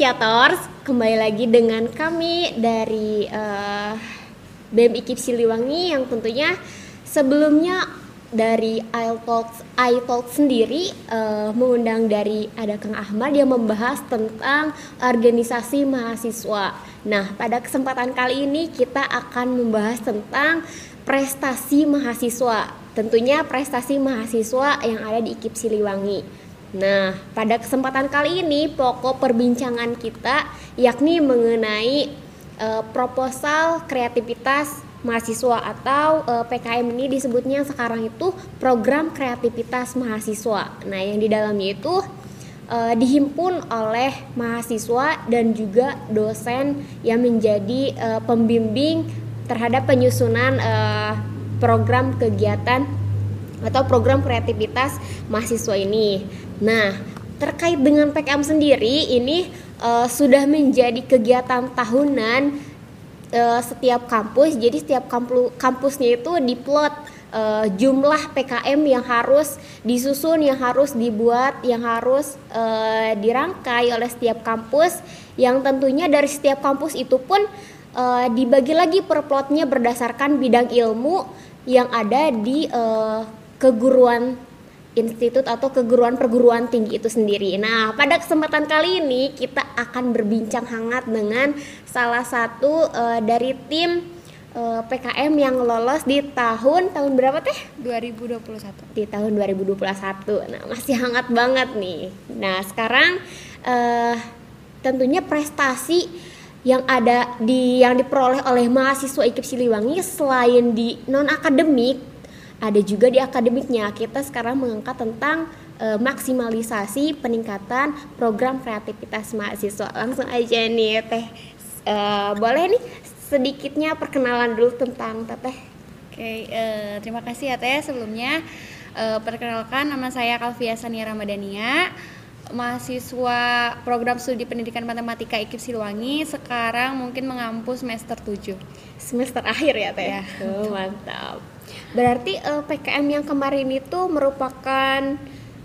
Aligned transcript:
Inisiators, 0.00 0.64
kembali 0.88 1.16
lagi 1.20 1.44
dengan 1.44 1.84
kami 1.84 2.56
dari 2.56 3.28
uh, 3.28 3.92
BEM 4.72 4.96
IKIP 4.96 5.20
Siliwangi 5.20 5.92
yang 5.92 6.08
tentunya 6.08 6.56
sebelumnya 7.04 7.84
dari 8.32 8.80
iTalks 8.80 9.60
iTalks 9.76 10.40
sendiri 10.40 10.88
uh, 11.12 11.52
mengundang 11.52 12.08
dari 12.08 12.48
ada 12.56 12.80
Kang 12.80 12.96
Ahmad 12.96 13.36
yang 13.36 13.52
membahas 13.52 14.00
tentang 14.08 14.72
organisasi 15.04 15.84
mahasiswa. 15.84 16.80
Nah, 17.04 17.36
pada 17.36 17.60
kesempatan 17.60 18.16
kali 18.16 18.48
ini 18.48 18.72
kita 18.72 19.04
akan 19.04 19.52
membahas 19.52 20.00
tentang 20.00 20.64
prestasi 21.04 21.84
mahasiswa. 21.84 22.72
Tentunya 22.96 23.44
prestasi 23.44 24.00
mahasiswa 24.00 24.80
yang 24.80 25.04
ada 25.04 25.20
di 25.20 25.36
IKIP 25.36 25.52
Siliwangi. 25.60 26.39
Nah, 26.70 27.18
pada 27.34 27.58
kesempatan 27.58 28.06
kali 28.06 28.46
ini 28.46 28.70
pokok 28.70 29.18
perbincangan 29.18 29.98
kita 29.98 30.46
yakni 30.78 31.18
mengenai 31.18 32.14
uh, 32.62 32.86
proposal 32.94 33.82
kreativitas 33.90 34.86
mahasiswa 35.00 35.64
atau 35.64 36.22
uh, 36.28 36.44
eh, 36.44 36.44
PKM 36.44 36.86
ini 36.92 37.08
disebutnya 37.16 37.64
sekarang 37.64 38.12
itu 38.12 38.36
program 38.60 39.10
kreativitas 39.10 39.96
mahasiswa. 39.96 40.70
Nah, 40.86 41.00
yang 41.00 41.18
di 41.18 41.26
dalamnya 41.26 41.74
itu 41.74 42.04
uh, 42.70 42.94
dihimpun 42.94 43.66
oleh 43.72 44.12
mahasiswa 44.36 45.24
dan 45.26 45.56
juga 45.56 45.98
dosen 46.12 46.84
yang 47.00 47.24
menjadi 47.24 47.96
uh, 47.96 48.20
pembimbing 48.22 49.08
terhadap 49.50 49.88
penyusunan 49.90 50.60
uh, 50.62 51.18
program 51.58 52.14
kegiatan 52.14 52.86
atau 53.60 53.82
program 53.84 54.24
kreativitas 54.24 54.96
mahasiswa 55.28 55.76
ini. 55.76 56.24
Nah, 56.60 56.92
terkait 57.40 57.80
dengan 57.80 58.12
PKM 58.12 58.44
sendiri 58.44 59.16
ini 59.16 59.48
uh, 59.80 60.04
sudah 60.04 60.44
menjadi 60.44 61.00
kegiatan 61.00 61.72
tahunan 61.72 62.60
uh, 63.32 63.60
setiap 63.64 64.04
kampus. 64.04 64.60
Jadi 64.60 64.84
setiap 64.84 65.08
kampus 65.08 65.56
kampusnya 65.56 66.20
itu 66.20 66.36
diplot 66.44 66.92
uh, 67.32 67.64
jumlah 67.80 68.36
PKM 68.36 68.80
yang 68.84 69.00
harus 69.00 69.56
disusun, 69.80 70.44
yang 70.44 70.60
harus 70.60 70.92
dibuat, 70.92 71.64
yang 71.64 71.80
harus 71.80 72.36
uh, 72.52 73.16
dirangkai 73.16 73.88
oleh 73.96 74.12
setiap 74.12 74.44
kampus. 74.44 75.00
Yang 75.40 75.64
tentunya 75.64 76.12
dari 76.12 76.28
setiap 76.28 76.60
kampus 76.60 76.92
itu 76.92 77.16
pun 77.16 77.40
uh, 77.96 78.28
dibagi 78.36 78.76
lagi 78.76 79.00
per 79.00 79.24
plotnya 79.24 79.64
berdasarkan 79.64 80.36
bidang 80.36 80.68
ilmu 80.68 81.24
yang 81.64 81.88
ada 81.88 82.28
di 82.28 82.68
uh, 82.68 83.24
keguruan 83.56 84.49
institut 84.98 85.46
atau 85.46 85.70
keguruan 85.70 86.18
perguruan 86.18 86.66
tinggi 86.66 86.98
itu 86.98 87.06
sendiri. 87.06 87.54
Nah, 87.62 87.94
pada 87.94 88.18
kesempatan 88.18 88.66
kali 88.66 88.98
ini 88.98 89.30
kita 89.38 89.62
akan 89.78 90.10
berbincang 90.10 90.66
hangat 90.66 91.06
dengan 91.06 91.54
salah 91.86 92.26
satu 92.26 92.90
uh, 92.90 93.22
dari 93.22 93.54
tim 93.70 94.02
uh, 94.54 94.82
eh, 94.82 94.82
PKM 94.90 95.32
yang 95.38 95.56
lolos 95.62 96.02
di 96.02 96.18
tahun 96.34 96.90
tahun 96.90 97.12
berapa 97.14 97.38
teh? 97.38 97.54
2021. 97.86 98.98
Di 98.98 99.06
tahun 99.06 99.38
2021. 99.38 99.78
Nah, 100.50 100.62
masih 100.66 100.94
hangat 100.98 101.30
banget 101.30 101.70
nih. 101.78 102.10
Nah, 102.34 102.58
sekarang 102.66 103.22
uh, 103.62 104.18
tentunya 104.82 105.22
prestasi 105.22 106.10
yang 106.60 106.84
ada 106.84 107.40
di 107.40 107.80
yang 107.80 107.96
diperoleh 107.96 108.44
oleh 108.44 108.68
mahasiswa 108.68 109.24
IKIP 109.24 109.46
Siliwangi 109.46 109.96
selain 110.04 110.76
di 110.76 111.00
non 111.08 111.24
akademik 111.30 112.10
ada 112.60 112.80
juga 112.84 113.08
di 113.08 113.16
akademiknya. 113.18 113.88
Kita 113.96 114.20
sekarang 114.20 114.60
mengangkat 114.60 115.00
tentang 115.00 115.48
e, 115.80 115.96
maksimalisasi 115.96 117.16
peningkatan 117.18 117.96
program 118.20 118.60
kreativitas 118.60 119.32
mahasiswa. 119.32 119.88
Langsung 119.96 120.28
aja 120.28 120.60
nih 120.68 121.00
teh. 121.08 121.26
E, 121.88 121.96
boleh 122.36 122.76
nih 122.76 122.82
sedikitnya 123.32 123.96
perkenalan 123.96 124.54
dulu 124.54 124.76
tentang 124.76 125.24
teteh? 125.24 125.56
Oke 126.12 126.30
e, 126.46 126.64
terima 127.00 127.24
kasih 127.24 127.56
ya 127.56 127.56
teh. 127.56 127.80
Sebelumnya 127.80 128.44
e, 128.92 129.04
perkenalkan 129.24 129.88
nama 129.88 130.12
saya 130.12 130.36
Kalvia 130.36 130.76
Sania 130.76 131.08
Ramadania 131.08 131.88
mahasiswa 132.50 133.40
program 133.86 134.18
studi 134.18 134.42
pendidikan 134.42 134.82
matematika 134.82 135.38
IKIP 135.38 135.62
Siliwangi 135.62 136.26
sekarang 136.26 136.98
mungkin 136.98 137.30
mengampu 137.30 137.78
semester 137.78 138.18
7 138.18 138.58
semester 138.98 139.38
akhir 139.46 139.74
ya 139.78 139.90
teh? 139.94 140.08
Ya. 140.18 140.22
oh, 140.42 140.66
mantap 140.66 141.38
Berarti 141.92 142.38
uh, 142.40 142.60
eh, 142.60 142.62
PKM 142.66 143.06
yang 143.06 143.24
kemarin 143.24 143.68
itu 143.70 144.00
merupakan 144.10 145.00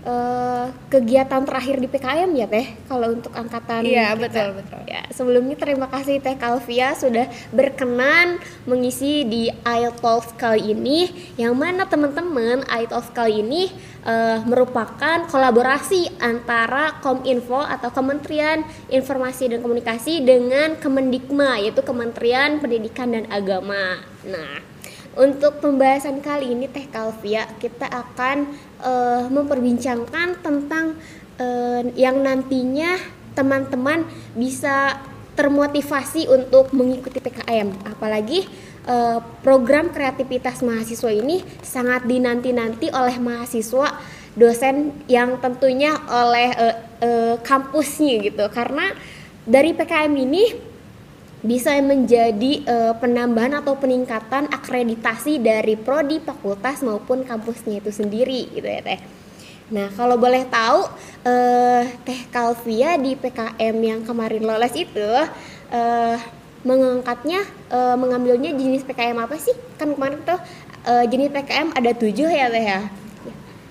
uh, 0.06 0.66
kegiatan 0.88 1.42
terakhir 1.42 1.76
di 1.82 1.88
PKM 1.90 2.30
ya 2.32 2.46
Teh 2.46 2.66
kalau 2.86 3.12
untuk 3.12 3.34
angkatan 3.34 3.82
Iya, 3.82 4.14
kita. 4.14 4.22
betul, 4.22 4.48
betul. 4.62 4.80
Ya, 4.86 5.02
sebelumnya 5.10 5.56
terima 5.58 5.90
kasih 5.90 6.22
Teh 6.22 6.38
Kalvia 6.38 6.94
sudah 6.94 7.26
berkenan 7.50 8.38
mengisi 8.64 9.26
di 9.26 9.50
iTalks 9.50 10.32
kali 10.38 10.72
ini 10.72 11.10
yang 11.36 11.58
mana 11.58 11.84
teman-teman 11.90 12.62
iTalks 12.70 13.10
kali 13.10 13.42
ini 13.42 13.68
uh, 14.06 14.40
merupakan 14.46 15.26
kolaborasi 15.26 16.22
antara 16.22 17.02
Kominfo 17.02 17.60
atau 17.60 17.90
Kementerian 17.90 18.62
Informasi 18.88 19.50
dan 19.50 19.60
Komunikasi 19.60 20.22
dengan 20.22 20.78
Kemendikma 20.78 21.58
yaitu 21.58 21.82
Kementerian 21.82 22.62
Pendidikan 22.62 23.10
dan 23.12 23.26
Agama. 23.28 24.00
Nah, 24.26 24.75
untuk 25.16 25.64
pembahasan 25.64 26.20
kali 26.20 26.52
ini 26.52 26.68
Teh 26.68 26.84
Kalvia 26.92 27.48
kita 27.56 27.88
akan 27.88 28.52
uh, 28.84 29.24
memperbincangkan 29.32 30.44
tentang 30.44 31.00
uh, 31.40 31.82
yang 31.96 32.20
nantinya 32.20 33.00
teman-teman 33.32 34.04
bisa 34.36 35.00
termotivasi 35.36 36.28
untuk 36.28 36.72
mengikuti 36.76 37.20
PKM 37.20 37.88
apalagi 37.88 38.44
uh, 38.88 39.20
program 39.40 39.88
kreativitas 39.92 40.60
mahasiswa 40.60 41.12
ini 41.12 41.40
sangat 41.64 42.04
dinanti-nanti 42.04 42.92
oleh 42.92 43.16
mahasiswa 43.16 43.96
dosen 44.36 44.92
yang 45.08 45.40
tentunya 45.40 45.96
oleh 46.12 46.52
kampusnya 47.40 48.20
gitu. 48.20 48.44
Karena 48.52 48.92
dari 49.48 49.72
PKM 49.72 50.12
ini 50.12 50.75
bisa 51.46 51.78
menjadi 51.78 52.66
uh, 52.66 52.94
penambahan 52.98 53.62
atau 53.62 53.78
peningkatan 53.78 54.50
akreditasi 54.50 55.38
dari 55.38 55.78
prodi 55.78 56.18
fakultas 56.18 56.82
maupun 56.82 57.22
kampusnya 57.22 57.78
itu 57.78 57.94
sendiri 57.94 58.50
gitu 58.50 58.66
ya 58.66 58.82
teh. 58.82 59.00
Nah 59.70 59.86
kalau 59.94 60.18
boleh 60.18 60.42
tahu 60.50 60.90
uh, 61.22 61.82
teh 62.02 62.20
Kalvia 62.34 62.98
di 62.98 63.14
PKM 63.14 63.76
yang 63.78 64.02
kemarin 64.02 64.42
lolos 64.42 64.74
itu 64.74 65.10
uh, 65.70 66.18
mengangkatnya 66.66 67.46
uh, 67.70 67.94
mengambilnya 67.94 68.50
jenis 68.50 68.82
PKM 68.82 69.14
apa 69.14 69.38
sih? 69.38 69.54
Kan 69.78 69.94
kemarin 69.94 70.18
tuh 70.26 70.42
uh, 70.82 71.04
jenis 71.06 71.30
PKM 71.30 71.78
ada 71.78 71.94
tujuh 71.94 72.26
ya 72.26 72.50
teh 72.50 72.64
ya. 72.66 72.80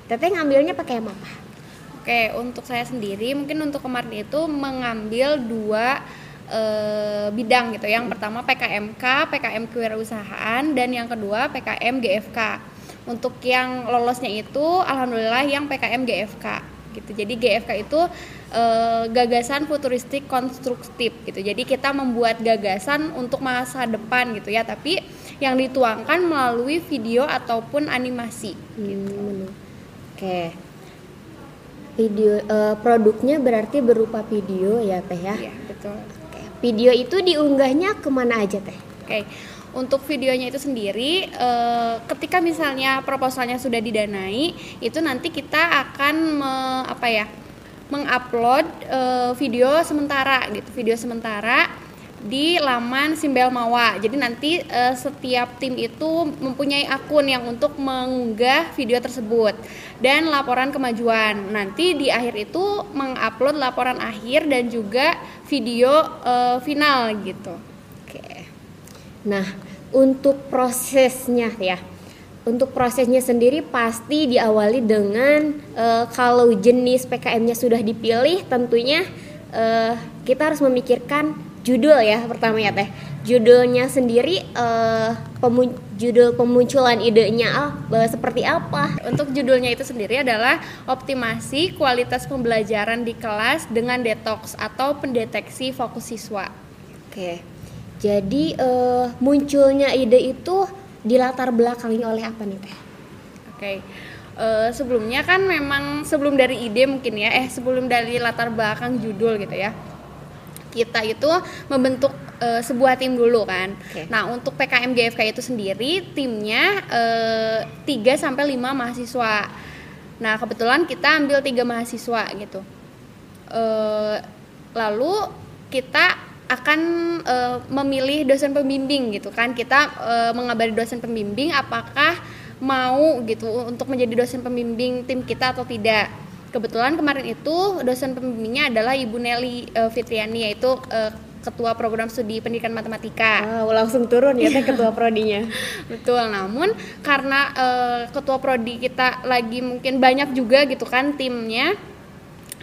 Teteh 0.08 0.31
ngambilnya 0.31 0.72
PKM 0.80 1.12
apa? 1.12 1.30
Oke 2.00 2.31
untuk 2.40 2.64
saya 2.64 2.88
sendiri 2.88 3.35
mungkin 3.35 3.68
untuk 3.68 3.84
kemarin 3.84 4.24
itu 4.24 4.47
mengambil 4.47 5.35
dua 5.44 6.00
uh, 6.50 7.28
bidang 7.33 7.75
gitu. 7.78 7.88
Yang 7.89 8.16
pertama 8.16 8.41
PKMK, 8.45 9.03
PKM 9.31 9.63
kewirausahaan 9.69 10.63
dan 10.73 10.89
yang 10.91 11.07
kedua 11.09 11.50
PKM 11.51 12.01
GFK. 12.01 12.39
Untuk 13.06 13.38
yang 13.45 13.85
lolosnya 13.85 14.33
itu 14.33 14.66
alhamdulillah 14.81 15.45
yang 15.45 15.69
PKM 15.69 16.01
GFK 16.09 16.45
gitu. 16.97 17.11
Jadi 17.11 17.34
GFK 17.35 17.72
itu 17.85 18.00
uh, 18.55 19.03
gagasan 19.11 19.69
futuristik 19.69 20.25
konstruktif 20.25 21.13
gitu. 21.28 21.39
Jadi 21.44 21.67
kita 21.67 21.91
membuat 21.91 22.41
gagasan 22.41 23.13
untuk 23.13 23.44
masa 23.44 23.85
depan 23.85 24.34
gitu 24.34 24.49
ya, 24.49 24.66
tapi 24.66 25.03
yang 25.37 25.59
dituangkan 25.59 26.23
melalui 26.23 26.79
video 26.81 27.28
ataupun 27.28 27.91
animasi 27.91 28.55
gitu. 28.79 29.11
Hmm. 29.11 29.46
Oke. 30.16 30.17
Okay 30.17 30.47
video 31.96 32.43
uh, 32.52 32.75
produknya 32.79 33.40
berarti 33.40 33.79
berupa 33.79 34.20
video 34.28 34.84
ya 34.84 34.99
teh 34.99 35.20
ya? 35.20 35.35
Iya 35.40 35.55
betul. 35.67 35.97
Video 36.66 36.90
itu 36.90 37.22
diunggahnya 37.22 38.02
ke 38.02 38.09
mana 38.09 38.41
aja 38.41 38.58
teh? 38.58 38.73
Oke, 38.73 39.06
okay. 39.06 39.23
untuk 39.78 40.02
videonya 40.09 40.50
itu 40.50 40.58
sendiri, 40.58 41.29
e, 41.29 41.50
ketika 42.09 42.41
misalnya 42.41 43.06
proposalnya 43.06 43.62
sudah 43.62 43.78
didanai, 43.78 44.58
itu 44.82 44.97
nanti 44.97 45.29
kita 45.29 45.62
akan 45.62 46.16
me, 46.41 46.53
apa 46.90 47.06
ya, 47.06 47.29
mengupload 47.94 48.66
e, 48.82 49.00
video 49.38 49.78
sementara 49.85 50.41
gitu, 50.50 50.66
video 50.73 50.97
sementara 50.97 51.84
di 52.25 52.57
laman 52.57 53.13
Simbel 53.13 53.53
Mawa. 53.53 54.01
Jadi 54.01 54.16
nanti 54.17 54.51
e, 54.57 54.81
setiap 54.97 55.61
tim 55.61 55.77
itu 55.77 56.25
mempunyai 56.41 56.89
akun 56.89 57.29
yang 57.29 57.45
untuk 57.45 57.77
mengunggah 57.77 58.73
video 58.73 58.97
tersebut 58.97 59.53
dan 60.01 60.25
laporan 60.27 60.73
kemajuan. 60.73 61.53
Nanti 61.53 61.93
di 61.93 62.09
akhir 62.09 62.49
itu 62.49 62.81
mengupload 62.97 63.61
laporan 63.61 64.01
akhir 64.01 64.49
dan 64.49 64.67
juga 64.67 65.16
video 65.45 65.93
uh, 66.25 66.57
final 66.66 67.13
gitu. 67.22 67.53
Oke. 68.03 68.49
Nah, 69.29 69.45
untuk 69.93 70.49
prosesnya 70.49 71.53
ya. 71.61 71.77
Untuk 72.45 72.77
prosesnya 72.77 73.25
sendiri 73.25 73.66
pasti 73.66 74.29
diawali 74.29 74.85
dengan 74.85 75.53
uh, 75.73 76.05
kalau 76.13 76.53
jenis 76.53 77.09
PKM-nya 77.09 77.57
sudah 77.57 77.81
dipilih 77.81 78.45
tentunya 78.45 79.01
eh, 79.55 79.93
kita 80.27 80.51
harus 80.51 80.61
memikirkan 80.61 81.33
judul 81.66 81.97
ya 82.06 82.22
pertama 82.29 82.62
ya 82.62 82.70
teh 82.70 82.85
judulnya 83.26 83.90
sendiri 83.90 84.46
eh, 84.46 85.12
pemun- 85.41 85.73
judul 85.97 86.38
pemunculan 86.38 87.02
idenya 87.02 87.50
ah, 87.52 87.72
eh, 87.90 88.06
seperti 88.06 88.46
apa 88.46 89.02
Untuk 89.09 89.34
judulnya 89.34 89.73
itu 89.73 89.82
sendiri 89.82 90.22
adalah 90.22 90.62
optimasi 90.85 91.73
kualitas 91.73 92.29
pembelajaran 92.29 93.02
di 93.02 93.17
kelas 93.17 93.66
dengan 93.73 93.97
detox 94.06 94.53
atau 94.56 94.94
pendeteksi 95.02 95.73
fokus 95.73 96.14
siswa. 96.14 96.53
oke 97.09 97.41
jadi 97.97 98.44
eh, 98.56 99.06
munculnya 99.18 99.90
ide 99.97 100.22
itu 100.22 100.70
dilatar 101.02 101.50
belakangi 101.50 102.06
oleh 102.06 102.23
apa 102.29 102.46
nih 102.46 102.59
teh 102.61 102.76
Oke. 103.56 103.79
Eh, 104.35 104.70
sebelumnya 104.76 105.23
kan 105.23 105.40
memang 105.40 106.03
sebelum 106.03 106.35
dari 106.35 106.68
ide 106.68 106.84
mungkin 106.84 107.16
ya, 107.16 107.32
eh 107.32 107.47
sebelum 107.47 107.88
dari 107.88 108.20
latar 108.20 108.52
belakang 108.52 109.00
judul 109.00 109.40
gitu 109.40 109.56
ya. 109.56 109.72
Kita 110.75 110.99
itu 111.07 111.31
membentuk 111.72 112.11
eh, 112.43 112.59
sebuah 112.59 112.99
tim 112.99 113.16
dulu 113.16 113.47
kan. 113.47 113.72
Oke. 113.72 114.11
Nah, 114.11 114.27
untuk 114.27 114.59
PKM 114.59 114.91
GFK 114.91 115.31
itu 115.31 115.41
sendiri 115.41 116.03
timnya 116.11 116.83
eh, 116.91 117.59
3 117.87 118.19
sampai 118.19 118.53
5 118.53 118.75
mahasiswa. 118.75 119.35
Nah, 120.19 120.33
kebetulan 120.35 120.83
kita 120.83 121.23
ambil 121.23 121.39
tiga 121.39 121.63
mahasiswa 121.63 122.27
gitu. 122.35 122.59
Eh, 123.51 124.17
lalu 124.75 125.13
kita 125.72 126.19
akan 126.45 126.79
eh, 127.25 127.57
memilih 127.73 128.27
dosen 128.29 128.53
pembimbing 128.53 129.17
gitu 129.17 129.33
kan 129.33 129.57
kita 129.57 129.79
eh, 129.97 130.31
mengabari 130.37 130.75
dosen 130.75 131.01
pembimbing 131.01 131.49
apakah 131.49 132.19
mau 132.61 133.19
gitu 133.25 133.49
untuk 133.66 133.89
menjadi 133.89 134.13
dosen 134.25 134.45
pembimbing 134.45 135.03
tim 135.03 135.25
kita 135.25 135.57
atau 135.57 135.66
tidak 135.66 136.07
kebetulan 136.55 136.96
kemarin 136.96 137.35
itu 137.35 137.84
dosen 137.84 138.16
pembimbingnya 138.16 138.72
adalah 138.72 138.96
Ibu 138.96 139.19
Nelly 139.19 139.67
eh, 139.75 139.91
Fitriani 139.91 140.47
yaitu 140.47 140.79
eh, 140.87 141.11
ketua 141.43 141.78
program 141.78 142.09
studi 142.09 142.40
pendidikan 142.41 142.73
matematika 142.73 143.43
wow 143.43 143.69
langsung 143.75 144.07
turun 144.07 144.40
ya 144.40 144.49
teh 144.49 144.63
ketua 144.63 144.96
prodinya 144.96 145.46
Betul, 145.91 146.31
namun 146.31 146.72
karena 147.03 147.52
eh, 147.53 148.02
ketua 148.09 148.40
prodi 148.40 148.79
kita 148.79 149.28
lagi 149.28 149.59
mungkin 149.59 149.99
banyak 149.99 150.31
juga 150.34 150.66
gitu 150.66 150.87
kan 150.87 151.13
timnya 151.19 151.75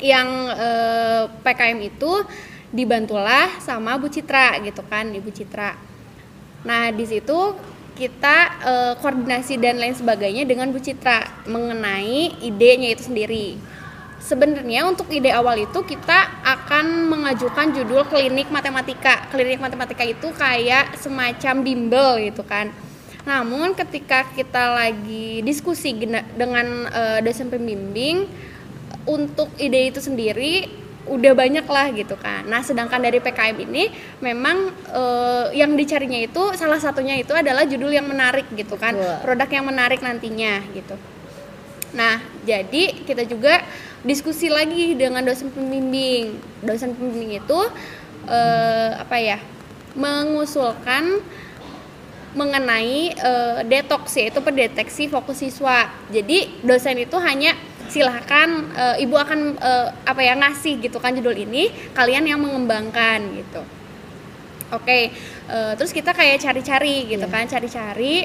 yang 0.02 0.28
eh, 0.50 1.22
PKM 1.46 1.78
itu 1.78 2.26
dibantulah 2.72 3.60
sama 3.60 4.00
Bu 4.00 4.08
Citra 4.08 4.58
gitu 4.64 4.82
kan, 4.88 5.12
Ibu 5.12 5.30
Citra. 5.30 5.76
Nah, 6.64 6.88
di 6.90 7.04
situ 7.04 7.54
kita 7.94 8.36
eh, 8.64 8.92
koordinasi 8.98 9.60
dan 9.60 9.78
lain 9.78 9.94
sebagainya 9.94 10.48
dengan 10.48 10.72
Bu 10.72 10.82
Citra 10.82 11.46
mengenai 11.46 12.42
idenya 12.42 12.96
itu 12.96 13.06
sendiri. 13.06 13.60
Sebenarnya 14.22 14.86
untuk 14.86 15.10
ide 15.10 15.34
awal 15.34 15.66
itu 15.66 15.82
kita 15.82 16.46
akan 16.46 17.10
mengajukan 17.10 17.74
judul 17.74 18.06
klinik 18.06 18.54
matematika. 18.54 19.26
Klinik 19.34 19.58
matematika 19.58 20.06
itu 20.06 20.30
kayak 20.30 20.94
semacam 20.94 21.54
bimbel 21.66 22.08
gitu 22.30 22.46
kan. 22.46 22.70
Namun 23.26 23.74
ketika 23.74 24.30
kita 24.30 24.78
lagi 24.78 25.42
diskusi 25.42 25.94
dengan 26.38 26.86
eh, 26.86 27.18
dosen 27.18 27.50
pembimbing 27.50 28.30
untuk 29.10 29.50
ide 29.58 29.90
itu 29.90 29.98
sendiri 29.98 30.70
udah 31.02 31.34
banyak 31.34 31.66
lah 31.66 31.90
gitu 31.90 32.14
kan. 32.14 32.46
Nah, 32.46 32.62
sedangkan 32.62 33.02
dari 33.02 33.18
PKM 33.18 33.58
ini 33.58 33.90
memang 34.22 34.70
eh, 34.90 35.46
yang 35.58 35.74
dicarinya 35.74 36.22
itu 36.22 36.54
salah 36.54 36.78
satunya 36.78 37.18
itu 37.18 37.34
adalah 37.34 37.66
judul 37.66 37.90
yang 37.90 38.06
menarik 38.06 38.46
gitu 38.54 38.78
kan. 38.78 38.94
Betul. 38.94 39.18
Produk 39.26 39.48
yang 39.50 39.66
menarik 39.66 39.98
nantinya 39.98 40.62
gitu. 40.70 40.94
Nah, 41.92 42.22
jadi 42.46 43.04
kita 43.04 43.28
juga 43.28 43.60
diskusi 44.02 44.50
lagi 44.50 44.94
dengan 44.98 45.22
dosen 45.22 45.50
pembimbing. 45.50 46.38
Dosen 46.62 46.94
pembimbing 46.94 47.38
itu 47.42 47.60
eh, 48.26 48.90
apa 48.98 49.18
ya? 49.18 49.38
mengusulkan 49.92 51.20
mengenai 52.32 53.12
eh, 53.12 53.60
detox 53.68 54.16
yaitu 54.16 54.40
pendeteksi 54.40 55.04
fokus 55.12 55.44
siswa. 55.44 55.92
Jadi 56.08 56.64
dosen 56.64 56.96
itu 56.96 57.16
hanya 57.20 57.52
silahkan 57.92 58.48
eh, 58.72 59.04
ibu 59.04 59.14
akan 59.20 59.60
eh, 59.60 59.88
apa 60.08 60.20
ya 60.24 60.32
ngasih 60.40 60.80
gitu 60.80 60.96
kan 60.96 61.12
judul 61.12 61.36
ini 61.36 61.68
kalian 61.92 62.24
yang 62.24 62.40
mengembangkan 62.40 63.20
gitu. 63.36 63.60
Oke, 64.72 65.12
eh, 65.52 65.72
terus 65.76 65.92
kita 65.92 66.16
kayak 66.16 66.40
cari-cari 66.40 67.04
gitu 67.04 67.28
Iya. 67.28 67.34
kan, 67.36 67.44
cari-cari 67.44 68.24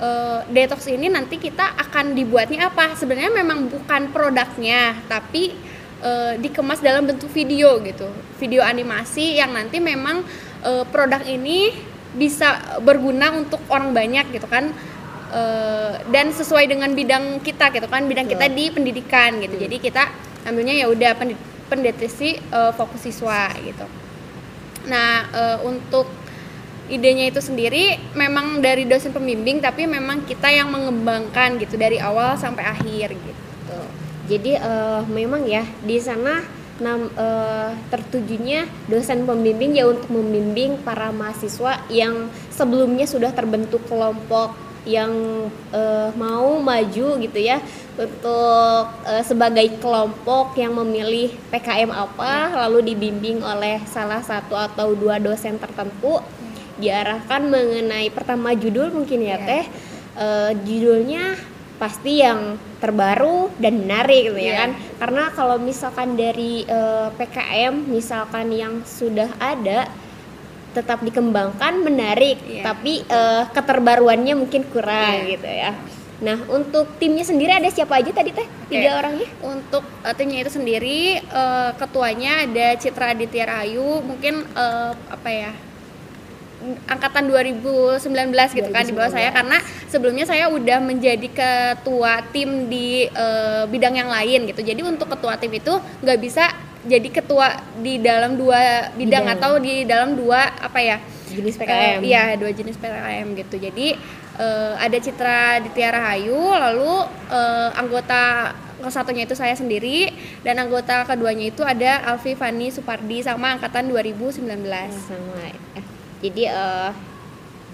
eh, 0.00 0.40
detox 0.52 0.88
ini 0.88 1.08
nanti 1.08 1.40
kita 1.40 1.76
akan 1.76 2.12
dibuatnya 2.16 2.68
apa? 2.68 2.96
Sebenarnya 2.96 3.32
memang 3.32 3.68
bukan 3.68 4.12
produknya, 4.12 4.96
tapi 5.08 5.56
eh, 6.04 6.34
dikemas 6.40 6.80
dalam 6.84 7.08
bentuk 7.08 7.28
video 7.32 7.80
gitu, 7.84 8.08
video 8.36 8.62
animasi 8.64 9.40
yang 9.40 9.52
nanti 9.56 9.80
memang 9.80 10.24
eh, 10.64 10.84
produk 10.88 11.22
ini 11.24 11.72
bisa 12.16 12.80
berguna 12.80 13.36
untuk 13.36 13.60
orang 13.68 13.92
banyak 13.92 14.32
gitu 14.32 14.48
kan. 14.48 14.72
Eh, 15.26 15.92
dan 16.14 16.30
sesuai 16.30 16.70
dengan 16.70 16.94
bidang 16.94 17.42
kita 17.42 17.74
gitu 17.74 17.90
kan, 17.90 18.06
bidang 18.06 18.30
kita 18.30 18.46
Betul. 18.46 18.56
di 18.56 18.64
pendidikan 18.70 19.30
gitu. 19.42 19.56
Jadi 19.58 19.76
kita 19.82 20.06
ambilnya 20.46 20.78
ya 20.78 20.86
udah 20.86 21.12
pendeteksi 21.66 22.38
eh, 22.38 22.72
fokus 22.78 23.02
siswa 23.02 23.50
gitu. 23.58 23.86
Nah, 24.86 25.26
eh, 25.34 25.58
untuk 25.66 26.06
idenya 26.88 27.30
itu 27.30 27.40
sendiri 27.42 27.98
memang 28.14 28.62
dari 28.62 28.86
dosen 28.86 29.10
pembimbing 29.10 29.58
tapi 29.58 29.86
memang 29.86 30.22
kita 30.24 30.50
yang 30.50 30.70
mengembangkan 30.70 31.58
gitu 31.58 31.74
dari 31.78 31.98
awal 31.98 32.38
sampai 32.38 32.64
akhir 32.64 33.14
gitu. 33.14 33.78
Jadi 34.26 34.58
eh, 34.58 35.02
memang 35.06 35.46
ya 35.46 35.62
di 35.86 35.98
sana 36.02 36.42
nam, 36.82 37.08
eh, 37.08 37.70
tertujunya 37.88 38.68
dosen 38.90 39.24
pembimbing 39.24 39.76
ya 39.76 39.88
untuk 39.88 40.10
membimbing 40.12 40.80
para 40.84 41.12
mahasiswa 41.12 41.84
yang 41.88 42.28
sebelumnya 42.52 43.08
sudah 43.08 43.32
terbentuk 43.32 43.84
kelompok 43.88 44.52
yang 44.86 45.10
eh, 45.74 46.10
mau 46.14 46.62
maju 46.62 47.06
gitu 47.18 47.38
ya 47.42 47.58
untuk 47.98 48.86
eh, 49.08 49.24
sebagai 49.26 49.66
kelompok 49.82 50.54
yang 50.54 50.76
memilih 50.78 51.34
PKM 51.50 51.90
apa 51.90 52.54
lalu 52.66 52.94
dibimbing 52.94 53.42
oleh 53.42 53.82
salah 53.88 54.22
satu 54.22 54.54
atau 54.54 54.94
dua 54.94 55.18
dosen 55.18 55.58
tertentu 55.58 56.22
diarahkan 56.76 57.42
mengenai 57.44 58.08
pertama 58.08 58.52
judul 58.52 58.92
mungkin 58.92 59.20
ya 59.20 59.36
Ya. 59.36 59.46
teh 59.46 59.64
Eh, 60.16 60.52
judulnya 60.64 61.36
pasti 61.76 62.24
yang 62.24 62.56
terbaru 62.80 63.52
dan 63.60 63.76
menarik 63.76 64.32
gitu 64.32 64.40
ya 64.40 64.48
Iya. 64.48 64.56
kan 64.56 64.70
karena 64.96 65.22
kalau 65.28 65.60
misalkan 65.60 66.16
dari 66.16 66.64
eh, 66.64 67.08
PKM 67.12 67.84
misalkan 67.84 68.48
yang 68.48 68.80
sudah 68.82 69.28
ada 69.36 69.84
tetap 70.72 71.00
dikembangkan 71.00 71.84
menarik 71.84 72.40
Iya, 72.40 72.64
tapi 72.64 73.04
eh, 73.04 73.44
keterbaruannya 73.50 74.34
mungkin 74.34 74.64
kurang 74.66 75.28
Iya. 75.28 75.36
gitu 75.36 75.48
ya 75.48 75.72
nah 76.16 76.40
untuk 76.48 76.96
timnya 76.96 77.20
sendiri 77.20 77.52
ada 77.52 77.68
siapa 77.68 78.00
aja 78.00 78.08
tadi 78.08 78.32
teh 78.32 78.48
tiga 78.72 78.96
orangnya 78.96 79.28
Untuk 79.44 79.84
eh, 80.00 80.14
timnya 80.16 80.40
itu 80.40 80.56
sendiri 80.56 81.00
eh, 81.20 81.70
ketuanya 81.76 82.48
ada 82.48 82.72
Citra 82.72 83.12
Aditya 83.12 83.44
Rahayu, 83.44 84.00
mungkin 84.00 84.48
eh, 84.48 84.92
apa 85.12 85.28
ya? 85.28 85.52
Angkatan 86.86 87.30
2019 87.30 88.02
gitu 88.58 88.70
kan 88.74 88.82
di 88.82 88.92
bawah 88.94 89.10
2019. 89.12 89.16
saya 89.16 89.30
karena 89.30 89.58
sebelumnya 89.86 90.24
saya 90.26 90.44
udah 90.50 90.78
menjadi 90.82 91.28
ketua 91.30 92.26
tim 92.34 92.66
di 92.66 93.06
eh, 93.06 93.64
bidang 93.70 93.94
yang 93.94 94.10
lain 94.10 94.50
gitu. 94.50 94.60
Jadi 94.62 94.80
untuk 94.82 95.10
ketua 95.10 95.38
tim 95.38 95.52
itu 95.54 95.74
nggak 96.02 96.18
bisa 96.18 96.50
jadi 96.86 97.08
ketua 97.10 97.50
di 97.82 97.98
dalam 97.98 98.38
dua 98.38 98.94
bidang, 98.94 99.26
Bidang. 99.26 99.36
atau 99.38 99.52
di 99.58 99.82
dalam 99.82 100.14
dua 100.14 100.54
apa 100.62 100.78
ya? 100.78 100.98
jenis 101.26 101.58
Eh, 101.58 101.60
PKM 101.66 101.98
Iya, 102.06 102.24
dua 102.38 102.50
jenis 102.54 102.78
PKM 102.78 103.26
gitu. 103.34 103.56
Jadi 103.58 103.98
eh, 104.38 104.72
ada 104.78 104.98
Citra 105.02 105.60
Ditya 105.66 105.88
Rahayu, 105.90 106.38
lalu 106.54 106.94
eh, 107.30 107.70
anggota 107.74 108.54
kesatunya 108.76 109.26
itu 109.26 109.34
saya 109.34 109.56
sendiri 109.58 110.12
dan 110.46 110.62
anggota 110.62 111.02
keduanya 111.08 111.50
itu 111.50 111.64
ada 111.66 112.06
Alfi 112.06 112.38
Fani 112.38 112.70
Supardi 112.70 113.24
sama 113.24 113.58
angkatan 113.58 113.90
2019. 113.90 114.46
sama 114.94 115.95
jadi 116.30 116.42
eh, 116.50 116.90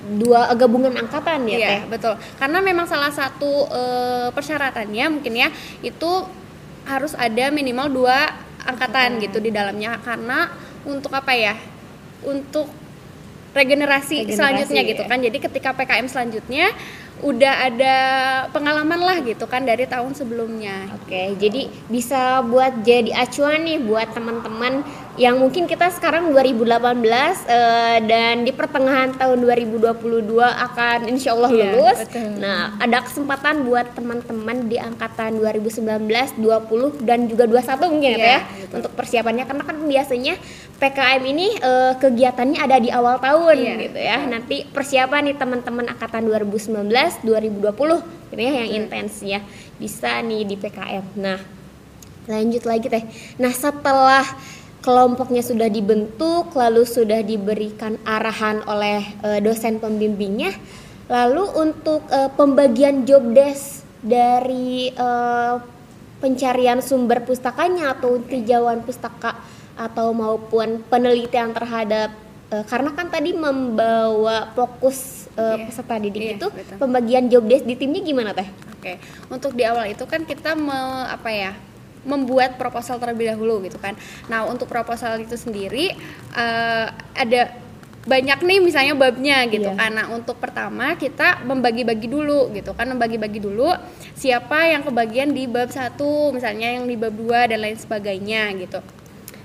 dua 0.03 0.51
gabungan 0.59 0.91
angkatan 0.99 1.47
ya 1.47 1.57
Iya, 1.57 1.69
teh 1.71 1.83
betul. 1.95 2.15
Karena 2.39 2.59
memang 2.59 2.87
salah 2.91 3.11
satu 3.15 3.71
eh, 3.71 4.29
persyaratannya 4.35 5.07
mungkin 5.11 5.35
ya 5.39 5.49
itu 5.81 6.27
harus 6.83 7.15
ada 7.15 7.55
minimal 7.55 7.87
dua 7.87 8.35
angkatan 8.67 9.19
Angkatan. 9.19 9.25
gitu 9.25 9.39
di 9.39 9.51
dalamnya 9.55 9.99
karena 10.03 10.51
untuk 10.83 11.15
apa 11.15 11.31
ya? 11.35 11.55
Untuk 12.23 12.67
regenerasi, 13.53 14.25
Regenerasi, 14.25 14.35
selanjutnya 14.35 14.83
gitu 14.83 15.03
ya. 15.05 15.09
kan. 15.11 15.19
Jadi 15.23 15.39
ketika 15.39 15.71
PKM 15.77 16.07
selanjutnya 16.09 16.67
udah 17.23 17.55
ada 17.71 17.97
pengalaman 18.51 18.99
lah 18.99 19.23
gitu 19.23 19.47
kan 19.47 19.63
dari 19.63 19.87
tahun 19.87 20.11
sebelumnya. 20.17 20.91
Oke, 20.99 21.39
jadi 21.39 21.71
bisa 21.87 22.43
buat 22.43 22.83
jadi 22.83 23.15
acuan 23.15 23.63
nih 23.63 23.79
buat 23.79 24.11
teman-teman 24.11 24.83
yang 25.13 25.37
mungkin 25.37 25.69
kita 25.69 25.93
sekarang 25.93 26.33
2018 26.33 26.73
uh, 26.73 27.99
dan 28.09 28.49
di 28.49 28.53
pertengahan 28.53 29.13
tahun 29.13 29.45
2022 29.45 30.25
akan 30.41 30.99
insya 31.05 31.37
Allah 31.37 31.53
Iya, 31.53 31.65
lulus. 31.69 31.99
betul. 32.01 32.41
Nah, 32.41 32.81
ada 32.81 32.99
kesempatan 33.05 33.69
buat 33.69 33.93
teman-teman 33.93 34.73
di 34.73 34.81
angkatan 34.81 35.37
2019, 35.37 36.09
20 36.41 37.05
dan 37.05 37.29
juga 37.29 37.45
21 37.45 37.93
mungkin 37.93 38.09
ya, 38.09 38.17
Teh, 38.17 38.25
Iya, 38.25 38.33
ya 38.33 38.41
betul. 38.65 38.77
untuk 38.81 38.93
persiapannya 38.97 39.45
karena 39.45 39.63
kan 39.69 39.77
biasanya 39.85 40.35
PKM 40.81 41.23
ini 41.29 41.47
eh, 41.61 41.93
kegiatannya 42.01 42.59
ada 42.59 42.77
di 42.81 42.89
awal 42.89 43.21
tahun 43.21 43.57
Iya, 43.61 43.75
gitu 43.85 43.99
ya. 44.01 44.19
Nanti 44.25 44.65
persiapan 44.65 45.29
nih 45.29 45.37
teman-teman 45.37 45.93
angkatan 45.93 46.25
2019, 46.25 47.21
2020 47.21 48.01
gitu 48.33 48.41
ya 48.41 48.53
yang 48.65 48.71
intens 48.81 49.21
ya. 49.21 49.45
Bisa 49.77 50.25
nih 50.25 50.49
di 50.49 50.57
PKM. 50.57 51.05
Nah, 51.21 51.37
lanjut 52.23 52.63
lagi 52.65 52.87
Teh. 52.89 53.05
Nah, 53.37 53.53
setelah 53.53 54.25
kelompoknya 54.83 55.41
sudah 55.41 55.71
dibentuk 55.71 56.53
lalu 56.53 56.83
sudah 56.83 57.23
diberikan 57.23 57.97
arahan 58.03 58.61
oleh 58.67 59.01
eh, 59.23 59.39
dosen 59.39 59.79
pembimbingnya, 59.79 60.53
lalu 61.07 61.47
untuk 61.55 62.03
eh, 62.11 62.29
pembagian 62.35 63.07
job 63.07 63.23
desk 63.31 63.87
dari 64.03 64.91
eh, 64.91 65.55
pencarian 66.19 66.83
sumber 66.83 67.23
pustakanya 67.23 67.95
atau 67.95 68.19
tinjauan 68.19 68.83
pustaka 68.83 69.39
atau 69.73 70.13
maupun 70.13 70.83
penelitian 70.87 71.55
terhadap 71.55 72.11
eh, 72.51 72.65
karena 72.67 72.91
kan 72.93 73.07
tadi 73.09 73.33
membawa 73.33 74.51
fokus 74.53 75.23
Iya. 75.33 75.65
peserta 75.65 75.97
didik 75.97 76.21
Iya, 76.21 76.33
itu 76.37 76.47
betul. 76.53 76.77
pembagian 76.77 77.25
job 77.33 77.49
desk 77.49 77.65
di 77.65 77.73
timnya 77.73 78.05
gimana 78.05 78.37
teh? 78.37 78.45
Oke, 78.77 79.01
untuk 79.33 79.57
di 79.57 79.65
awal 79.65 79.89
itu 79.89 80.05
kan 80.05 80.29
kita 80.29 80.53
me, 80.53 80.77
apa 81.09 81.33
ya 81.33 81.57
membuat 82.03 82.59
proposal 82.59 82.99
terlebih 82.99 83.35
dahulu 83.35 83.63
gitu 83.67 83.79
kan. 83.79 83.95
Nah 84.27 84.47
untuk 84.47 84.67
proposal 84.67 85.23
itu 85.23 85.35
sendiri 85.39 85.95
eh, 86.35 86.87
ada 87.15 87.43
banyak 88.03 88.43
nih 88.43 88.59
misalnya 88.59 88.99
babnya 88.99 89.47
gitu 89.47 89.71
Iya. 89.71 89.79
kan. 89.79 89.91
Nah 89.95 90.07
untuk 90.11 90.35
pertama 90.43 90.99
kita 90.99 91.47
membagi-bagi 91.47 92.11
dulu 92.11 92.51
gitu 92.51 92.75
kan, 92.75 92.91
membagi-bagi 92.91 93.39
dulu 93.39 93.71
siapa 94.19 94.75
yang 94.75 94.83
kebagian 94.83 95.31
di 95.31 95.47
bab 95.47 95.71
satu, 95.71 96.35
misalnya 96.35 96.83
yang 96.83 96.91
di 96.91 96.99
bab 96.99 97.15
dua 97.15 97.47
dan 97.47 97.63
lain 97.63 97.79
sebagainya 97.79 98.51
gitu. 98.59 98.83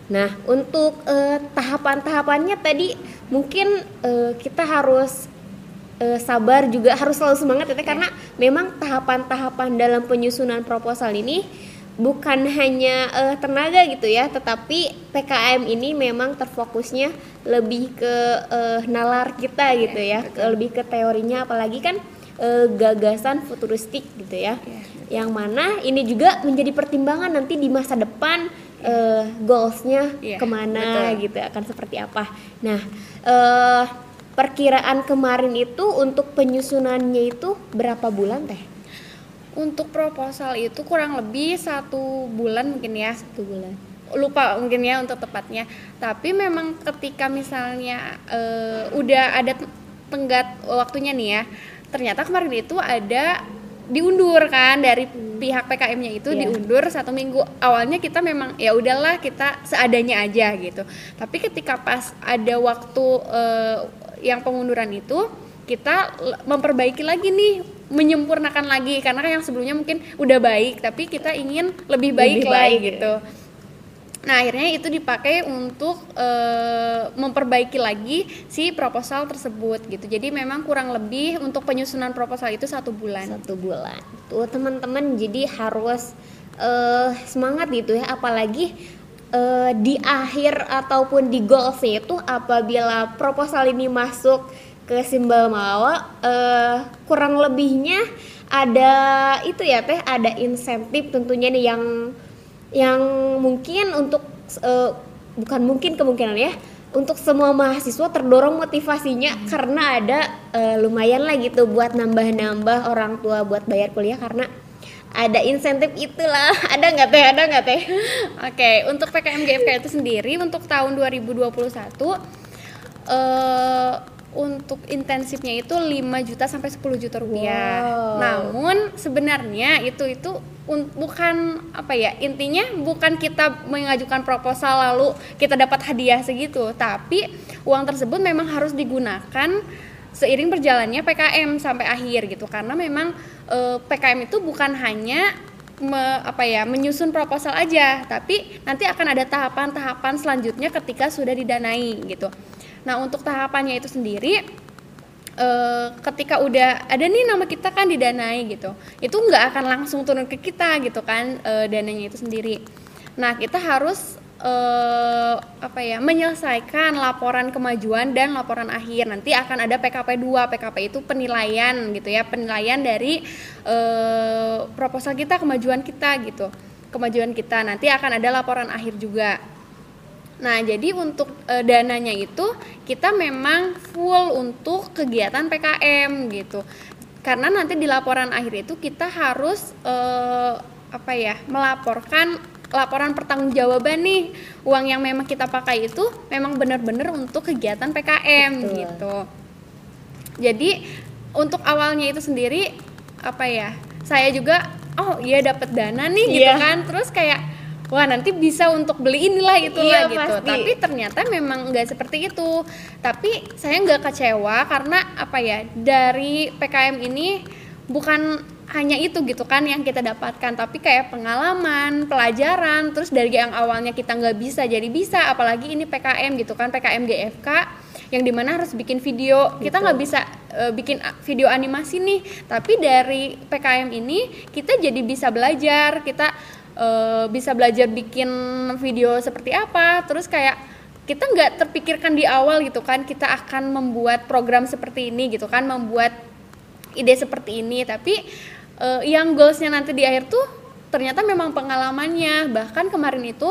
Nah, 0.08 0.32
untuk 0.48 1.04
eh, 1.04 1.38
tahapan-tahapannya 1.52 2.56
tadi 2.64 2.96
mungkin 3.28 3.84
eh, 4.02 4.32
kita 4.40 4.64
harus 4.64 5.28
eh, 6.00 6.16
sabar 6.18 6.66
juga 6.72 6.96
harus 6.96 7.20
selalu 7.20 7.38
semangat 7.38 7.66
ya 7.70 7.76
Teh, 7.76 7.84
karena 7.84 8.08
memang 8.40 8.80
tahapan-tahapan 8.80 9.76
dalam 9.76 10.02
penyusunan 10.08 10.64
proposal 10.64 11.12
ini 11.12 11.44
bukan 11.98 12.46
hanya 12.48 12.96
eh, 13.12 13.36
tenaga 13.38 13.82
gitu 13.84 14.06
ya, 14.06 14.30
tetapi 14.30 14.80
PKM 15.10 15.66
ini 15.66 15.92
memang 15.92 16.34
terfokusnya 16.34 17.10
lebih 17.44 17.94
ke 17.94 18.16
eh, 18.48 18.82
nalar 18.86 19.34
kita 19.34 19.74
gitu 19.76 19.98
ya, 19.98 20.22
ke- 20.24 20.46
lebih 20.48 20.70
ke 20.72 20.84
teorinya 20.84 21.44
apalagi 21.44 21.82
kan 21.82 21.98
eh, 22.38 22.66
gagasan 22.72 23.42
futuristik 23.42 24.06
gitu 24.16 24.38
ya 24.38 24.62
Iya, 24.62 24.82
yang 25.24 25.30
mana 25.32 25.80
ini 25.82 26.04
juga 26.04 26.44
menjadi 26.44 26.70
pertimbangan 26.70 27.32
nanti 27.32 27.56
di 27.56 27.66
masa 27.66 27.96
depan 27.96 28.46
eh, 28.80 29.24
goalsnya 29.42 30.22
Iya, 30.22 30.38
ke 30.38 30.46
mana 30.46 31.10
betul. 31.10 31.22
gitu 31.26 31.38
akan 31.42 31.64
seperti 31.66 31.96
apa. 31.98 32.30
Nah 32.62 32.78
eh, 33.24 33.84
perkiraan 34.38 35.02
kemarin 35.02 35.58
itu 35.58 35.82
untuk 35.98 36.38
penyusunannya 36.38 37.34
itu 37.34 37.58
berapa 37.74 38.14
bulan 38.14 38.46
teh? 38.46 38.62
Untuk 39.58 39.90
proposal 39.90 40.54
itu 40.54 40.86
kurang 40.86 41.18
lebih 41.18 41.58
satu 41.58 42.30
bulan 42.30 42.70
mungkin 42.70 42.94
ya. 42.94 43.18
Satu 43.18 43.42
bulan. 43.42 43.74
lupa 44.08 44.56
mungkin 44.56 44.88
ya 44.88 45.04
untuk 45.04 45.20
tepatnya. 45.20 45.68
Tapi 46.00 46.32
memang 46.32 46.80
ketika 46.80 47.28
misalnya 47.28 48.16
eh, 48.32 48.88
udah 48.96 49.36
ada 49.36 49.52
tenggat 50.08 50.48
waktunya 50.64 51.12
nih 51.12 51.30
ya 51.30 51.44
ternyata 51.88 52.24
kemarin 52.24 52.52
itu 52.56 52.80
ada 52.80 53.44
diundur 53.88 54.40
kan 54.48 54.80
dari 54.80 55.08
pihak 55.12 55.68
PKM-nya 55.68 56.12
itu 56.20 56.32
Iya. 56.32 56.48
diundur 56.48 56.84
satu 56.88 57.12
minggu. 57.12 57.44
Awalnya 57.60 58.00
kita 58.00 58.20
memang 58.20 58.56
ya 58.56 58.72
udahlah 58.72 59.20
kita 59.20 59.60
seadanya 59.64 60.24
aja 60.24 60.56
gitu. 60.56 60.88
Tapi 61.16 61.38
ketika 61.44 61.76
pas 61.76 62.16
ada 62.24 62.56
waktu 62.60 63.06
eh, 63.28 63.78
yang 64.24 64.40
pengunduran 64.40 64.88
itu 64.92 65.28
kita 65.68 66.16
memperbaiki 66.44 67.04
lagi 67.04 67.28
nih 67.28 67.56
menyempurnakan 67.88 68.68
lagi 68.68 69.00
karena 69.00 69.24
kan 69.24 69.32
yang 69.40 69.46
sebelumnya 69.46 69.76
mungkin 69.76 70.04
udah 70.20 70.40
baik 70.44 70.84
tapi 70.84 71.08
kita 71.08 71.32
ingin 71.32 71.72
lebih 71.88 72.12
baik, 72.12 72.44
Lebih 72.44 72.52
lah 72.52 72.64
baik, 72.68 72.80
gitu 72.84 73.14
Nah, 74.28 74.44
akhirnya 74.44 74.76
itu 74.76 74.88
dipakai 74.92 75.48
untuk 75.48 76.04
eh, 76.20 77.08
memperbaiki 77.16 77.80
lagi 77.80 78.28
si 78.52 78.76
proposal 78.76 79.24
tersebut 79.24 79.88
gitu. 79.88 80.04
Jadi 80.04 80.36
memang 80.36 80.68
kurang 80.68 80.92
lebih 80.92 81.40
untuk 81.40 81.64
penyusunan 81.64 82.12
proposal 82.12 82.52
itu 82.52 82.68
satu 82.68 82.92
bulan. 82.92 83.24
Satu 83.40 83.56
bulan. 83.56 83.96
Tuh 84.28 84.44
teman-teman 84.52 85.16
jadi 85.16 85.48
harus 85.48 86.12
eh, 86.60 87.16
semangat 87.24 87.72
gitu 87.72 87.96
ya 87.96 88.04
apalagi 88.12 88.76
eh, 89.32 89.72
di 89.80 89.96
akhir 90.04 90.60
ataupun 90.76 91.32
di 91.32 91.48
goalsnya 91.48 92.04
itu 92.04 92.20
apabila 92.20 93.16
proposal 93.16 93.72
ini 93.72 93.88
masuk 93.88 94.44
ke 94.88 95.04
simbol 95.04 95.52
mawa 95.52 96.16
eh, 96.24 96.88
kurang 97.06 97.36
lebihnya 97.36 98.00
ada 98.48 98.94
itu 99.44 99.60
ya 99.68 99.84
teh 99.84 100.00
ada 100.00 100.32
insentif 100.40 101.12
tentunya 101.12 101.52
nih 101.52 101.64
yang 101.68 101.84
yang 102.72 103.02
mungkin 103.44 103.92
untuk 103.92 104.24
eh, 104.64 104.96
bukan 105.36 105.62
mungkin 105.68 106.00
kemungkinan 106.00 106.40
ya 106.40 106.56
untuk 106.96 107.20
semua 107.20 107.52
mahasiswa 107.52 108.08
terdorong 108.08 108.64
motivasinya 108.64 109.36
karena 109.52 110.00
ada 110.00 110.20
eh, 110.56 110.76
lumayan 110.80 111.28
lah 111.28 111.36
gitu 111.36 111.68
buat 111.68 111.92
nambah-nambah 111.92 112.88
orang 112.88 113.20
tua 113.20 113.44
buat 113.44 113.68
bayar 113.68 113.92
kuliah 113.92 114.16
karena 114.16 114.48
ada 115.18 115.40
insentif 115.42 115.90
itulah. 115.98 116.54
Ada 116.78 116.94
nggak 116.94 117.10
teh? 117.10 117.24
Ada 117.26 117.42
nggak 117.50 117.64
teh? 117.66 117.82
Oke, 118.54 118.72
untuk 118.92 119.10
PKM 119.10 119.42
GFK 119.50 119.70
itu 119.82 119.90
sendiri 119.90 120.38
untuk 120.38 120.68
tahun 120.70 120.94
2021 120.94 121.48
eh 123.08 123.94
untuk 124.36 124.84
intensifnya 124.92 125.64
itu 125.64 125.74
5 125.74 126.28
juta 126.28 126.46
sampai 126.46 126.70
10 126.70 127.00
juta 127.00 127.18
rupiah. 127.24 127.80
Wow. 127.84 128.20
Namun 128.20 128.76
sebenarnya 129.00 129.82
itu 129.88 130.04
itu 130.04 130.32
un- 130.68 130.92
bukan 130.94 131.64
apa 131.72 131.96
ya 131.96 132.12
intinya 132.20 132.68
bukan 132.76 133.16
kita 133.16 133.66
mengajukan 133.66 134.28
proposal 134.28 134.84
lalu 134.92 135.16
kita 135.40 135.56
dapat 135.56 135.80
hadiah 135.88 136.20
segitu, 136.22 136.76
tapi 136.76 137.32
uang 137.64 137.88
tersebut 137.88 138.20
memang 138.20 138.46
harus 138.52 138.76
digunakan 138.76 139.50
seiring 140.18 140.50
berjalannya 140.50 141.06
PKM 141.06 141.62
sampai 141.62 141.86
akhir 141.86 142.26
gitu 142.26 142.50
karena 142.50 142.74
memang 142.74 143.14
eh, 143.48 143.78
PKM 143.86 144.26
itu 144.26 144.42
bukan 144.42 144.74
hanya 144.74 145.38
me- 145.78 146.22
apa 146.26 146.42
ya 146.42 146.66
menyusun 146.66 147.14
proposal 147.14 147.54
aja 147.54 148.02
tapi 148.10 148.58
nanti 148.66 148.90
akan 148.90 149.14
ada 149.14 149.24
tahapan-tahapan 149.30 150.18
selanjutnya 150.18 150.74
ketika 150.74 151.14
sudah 151.14 151.38
didanai 151.38 152.02
gitu 152.10 152.34
nah 152.84 153.00
untuk 153.00 153.24
tahapannya 153.24 153.80
itu 153.80 153.90
sendiri 153.90 154.44
eh, 155.38 155.88
ketika 156.02 156.42
udah 156.42 156.90
ada 156.90 157.06
nih 157.06 157.24
nama 157.30 157.46
kita 157.46 157.70
kan 157.72 157.86
didanai 157.88 158.50
gitu 158.50 158.74
itu 159.00 159.16
nggak 159.16 159.54
akan 159.54 159.66
langsung 159.70 160.02
turun 160.04 160.26
ke 160.26 160.42
kita 160.42 160.82
gitu 160.82 161.00
kan 161.06 161.40
eh, 161.46 161.66
dananya 161.70 162.10
itu 162.10 162.18
sendiri. 162.20 162.66
Nah 163.18 163.38
kita 163.38 163.58
harus 163.58 164.18
eh, 164.42 165.36
apa 165.42 165.80
ya 165.82 165.98
menyelesaikan 166.02 166.98
laporan 166.98 167.54
kemajuan 167.54 168.14
dan 168.14 168.34
laporan 168.34 168.70
akhir. 168.70 169.10
Nanti 169.10 169.34
akan 169.34 169.66
ada 169.70 169.78
PKP 169.78 170.18
2 170.22 170.52
PKP 170.54 170.78
itu 170.94 171.00
penilaian 171.06 171.74
gitu 171.94 172.10
ya 172.10 172.26
penilaian 172.26 172.82
dari 172.82 173.22
eh, 173.66 174.60
proposal 174.74 175.14
kita 175.14 175.38
kemajuan 175.42 175.82
kita 175.86 176.18
gitu 176.26 176.50
kemajuan 176.90 177.34
kita. 177.34 177.62
Nanti 177.62 177.90
akan 177.90 178.22
ada 178.22 178.30
laporan 178.42 178.70
akhir 178.74 178.98
juga 179.02 179.38
Nah, 180.38 180.62
jadi 180.62 180.94
untuk 180.94 181.34
eh, 181.50 181.66
dananya 181.66 182.14
itu 182.14 182.46
kita 182.86 183.10
memang 183.10 183.74
full 183.90 184.38
untuk 184.38 184.94
kegiatan 184.94 185.50
PKM 185.50 186.30
gitu. 186.30 186.62
Karena 187.26 187.50
nanti 187.50 187.74
di 187.74 187.90
laporan 187.90 188.30
akhir 188.30 188.70
itu 188.70 188.74
kita 188.78 189.10
harus 189.10 189.74
eh, 189.82 190.54
apa 190.88 191.12
ya? 191.14 191.36
melaporkan 191.50 192.38
laporan 192.68 193.16
pertanggungjawaban 193.16 194.04
nih 194.04 194.24
uang 194.68 194.86
yang 194.92 195.00
memang 195.00 195.24
kita 195.24 195.48
pakai 195.48 195.88
itu 195.88 196.04
memang 196.28 196.60
benar-benar 196.60 197.16
untuk 197.16 197.48
kegiatan 197.48 197.90
PKM 197.90 198.52
Betul. 198.60 198.76
gitu. 198.76 199.16
Jadi 200.38 200.70
untuk 201.34 201.64
awalnya 201.66 202.12
itu 202.12 202.22
sendiri 202.22 202.76
apa 203.24 203.48
ya? 203.50 203.74
Saya 204.06 204.30
juga 204.30 204.70
oh 205.00 205.18
iya 205.20 205.42
dapat 205.42 205.74
dana 205.74 206.06
nih 206.08 206.26
gitu 206.30 206.44
Iya. 206.46 206.56
kan. 206.60 206.78
Terus 206.86 207.08
kayak 207.10 207.42
wah 207.88 208.06
nanti 208.08 208.36
bisa 208.36 208.68
untuk 208.72 209.00
beli 209.00 209.32
inilah 209.32 209.58
itulah 209.64 210.08
Iya, 210.08 210.12
gitu. 210.12 210.20
pasti. 210.20 210.50
Tapi 210.52 210.72
ternyata 210.80 211.20
memang 211.28 211.72
nggak 211.72 211.96
seperti 211.96 212.28
itu. 212.28 212.64
Tapi 213.00 213.56
saya 213.56 213.80
nggak 213.80 214.02
kecewa 214.12 214.68
karena 214.68 215.00
apa 215.16 215.38
ya? 215.40 215.64
Dari 215.72 216.52
PKM 216.56 216.96
ini 217.00 217.44
bukan 217.88 218.44
hanya 218.68 219.00
itu 219.00 219.24
gitu 219.24 219.48
kan 219.48 219.64
yang 219.64 219.80
kita 219.80 220.04
dapatkan 220.04 220.60
tapi 220.60 220.84
kayak 220.84 221.08
pengalaman 221.08 222.04
pelajaran 222.04 222.92
terus 222.92 223.08
dari 223.08 223.32
yang 223.32 223.56
awalnya 223.56 223.96
kita 223.96 224.12
nggak 224.12 224.36
bisa 224.36 224.68
jadi 224.68 224.84
bisa 224.92 225.32
apalagi 225.32 225.72
ini 225.72 225.88
PKM 225.88 226.36
gitu 226.36 226.52
kan 226.52 226.68
PKM 226.68 227.08
GFK 227.08 227.48
yang 228.12 228.28
di 228.28 228.32
mana 228.36 228.60
harus 228.60 228.76
bikin 228.76 229.00
video 229.00 229.56
kita 229.64 229.80
nggak 229.80 230.00
bisa 230.00 230.20
uh, 230.52 230.72
bikin 230.76 231.00
video 231.24 231.48
animasi 231.48 232.04
nih 232.04 232.20
tapi 232.44 232.76
dari 232.76 233.40
PKM 233.40 233.88
ini 233.88 234.48
kita 234.52 234.76
jadi 234.80 235.00
bisa 235.00 235.32
belajar 235.32 236.04
kita 236.04 236.36
uh, 236.78 237.26
bisa 237.28 237.52
belajar 237.58 237.90
bikin 237.90 238.30
video 238.78 239.18
seperti 239.20 239.52
apa. 239.52 240.06
Terus 240.06 240.30
kayak 240.30 240.56
kita 241.10 241.24
nggak 241.24 241.52
terpikirkan 241.66 242.14
di 242.14 242.28
awal 242.28 242.62
gitu 242.68 242.84
kan 242.84 243.08
kita 243.08 243.26
akan 243.26 243.72
membuat 243.72 244.28
program 244.28 244.68
seperti 244.68 245.08
ini 245.10 245.32
gitu 245.32 245.48
kan 245.48 245.66
membuat 245.66 246.14
ide 246.94 247.14
seperti 247.18 247.66
ini. 247.66 247.84
Tapi 247.84 248.22
uh, 248.80 249.02
yang 249.04 249.34
goalsnya 249.34 249.74
nanti 249.74 249.92
di 249.92 250.06
akhir 250.06 250.30
tuh 250.30 250.46
ternyata 250.94 251.26
memang 251.26 251.52
pengalamannya. 251.52 252.54
Bahkan 252.54 252.94
kemarin 252.94 253.26
itu 253.26 253.50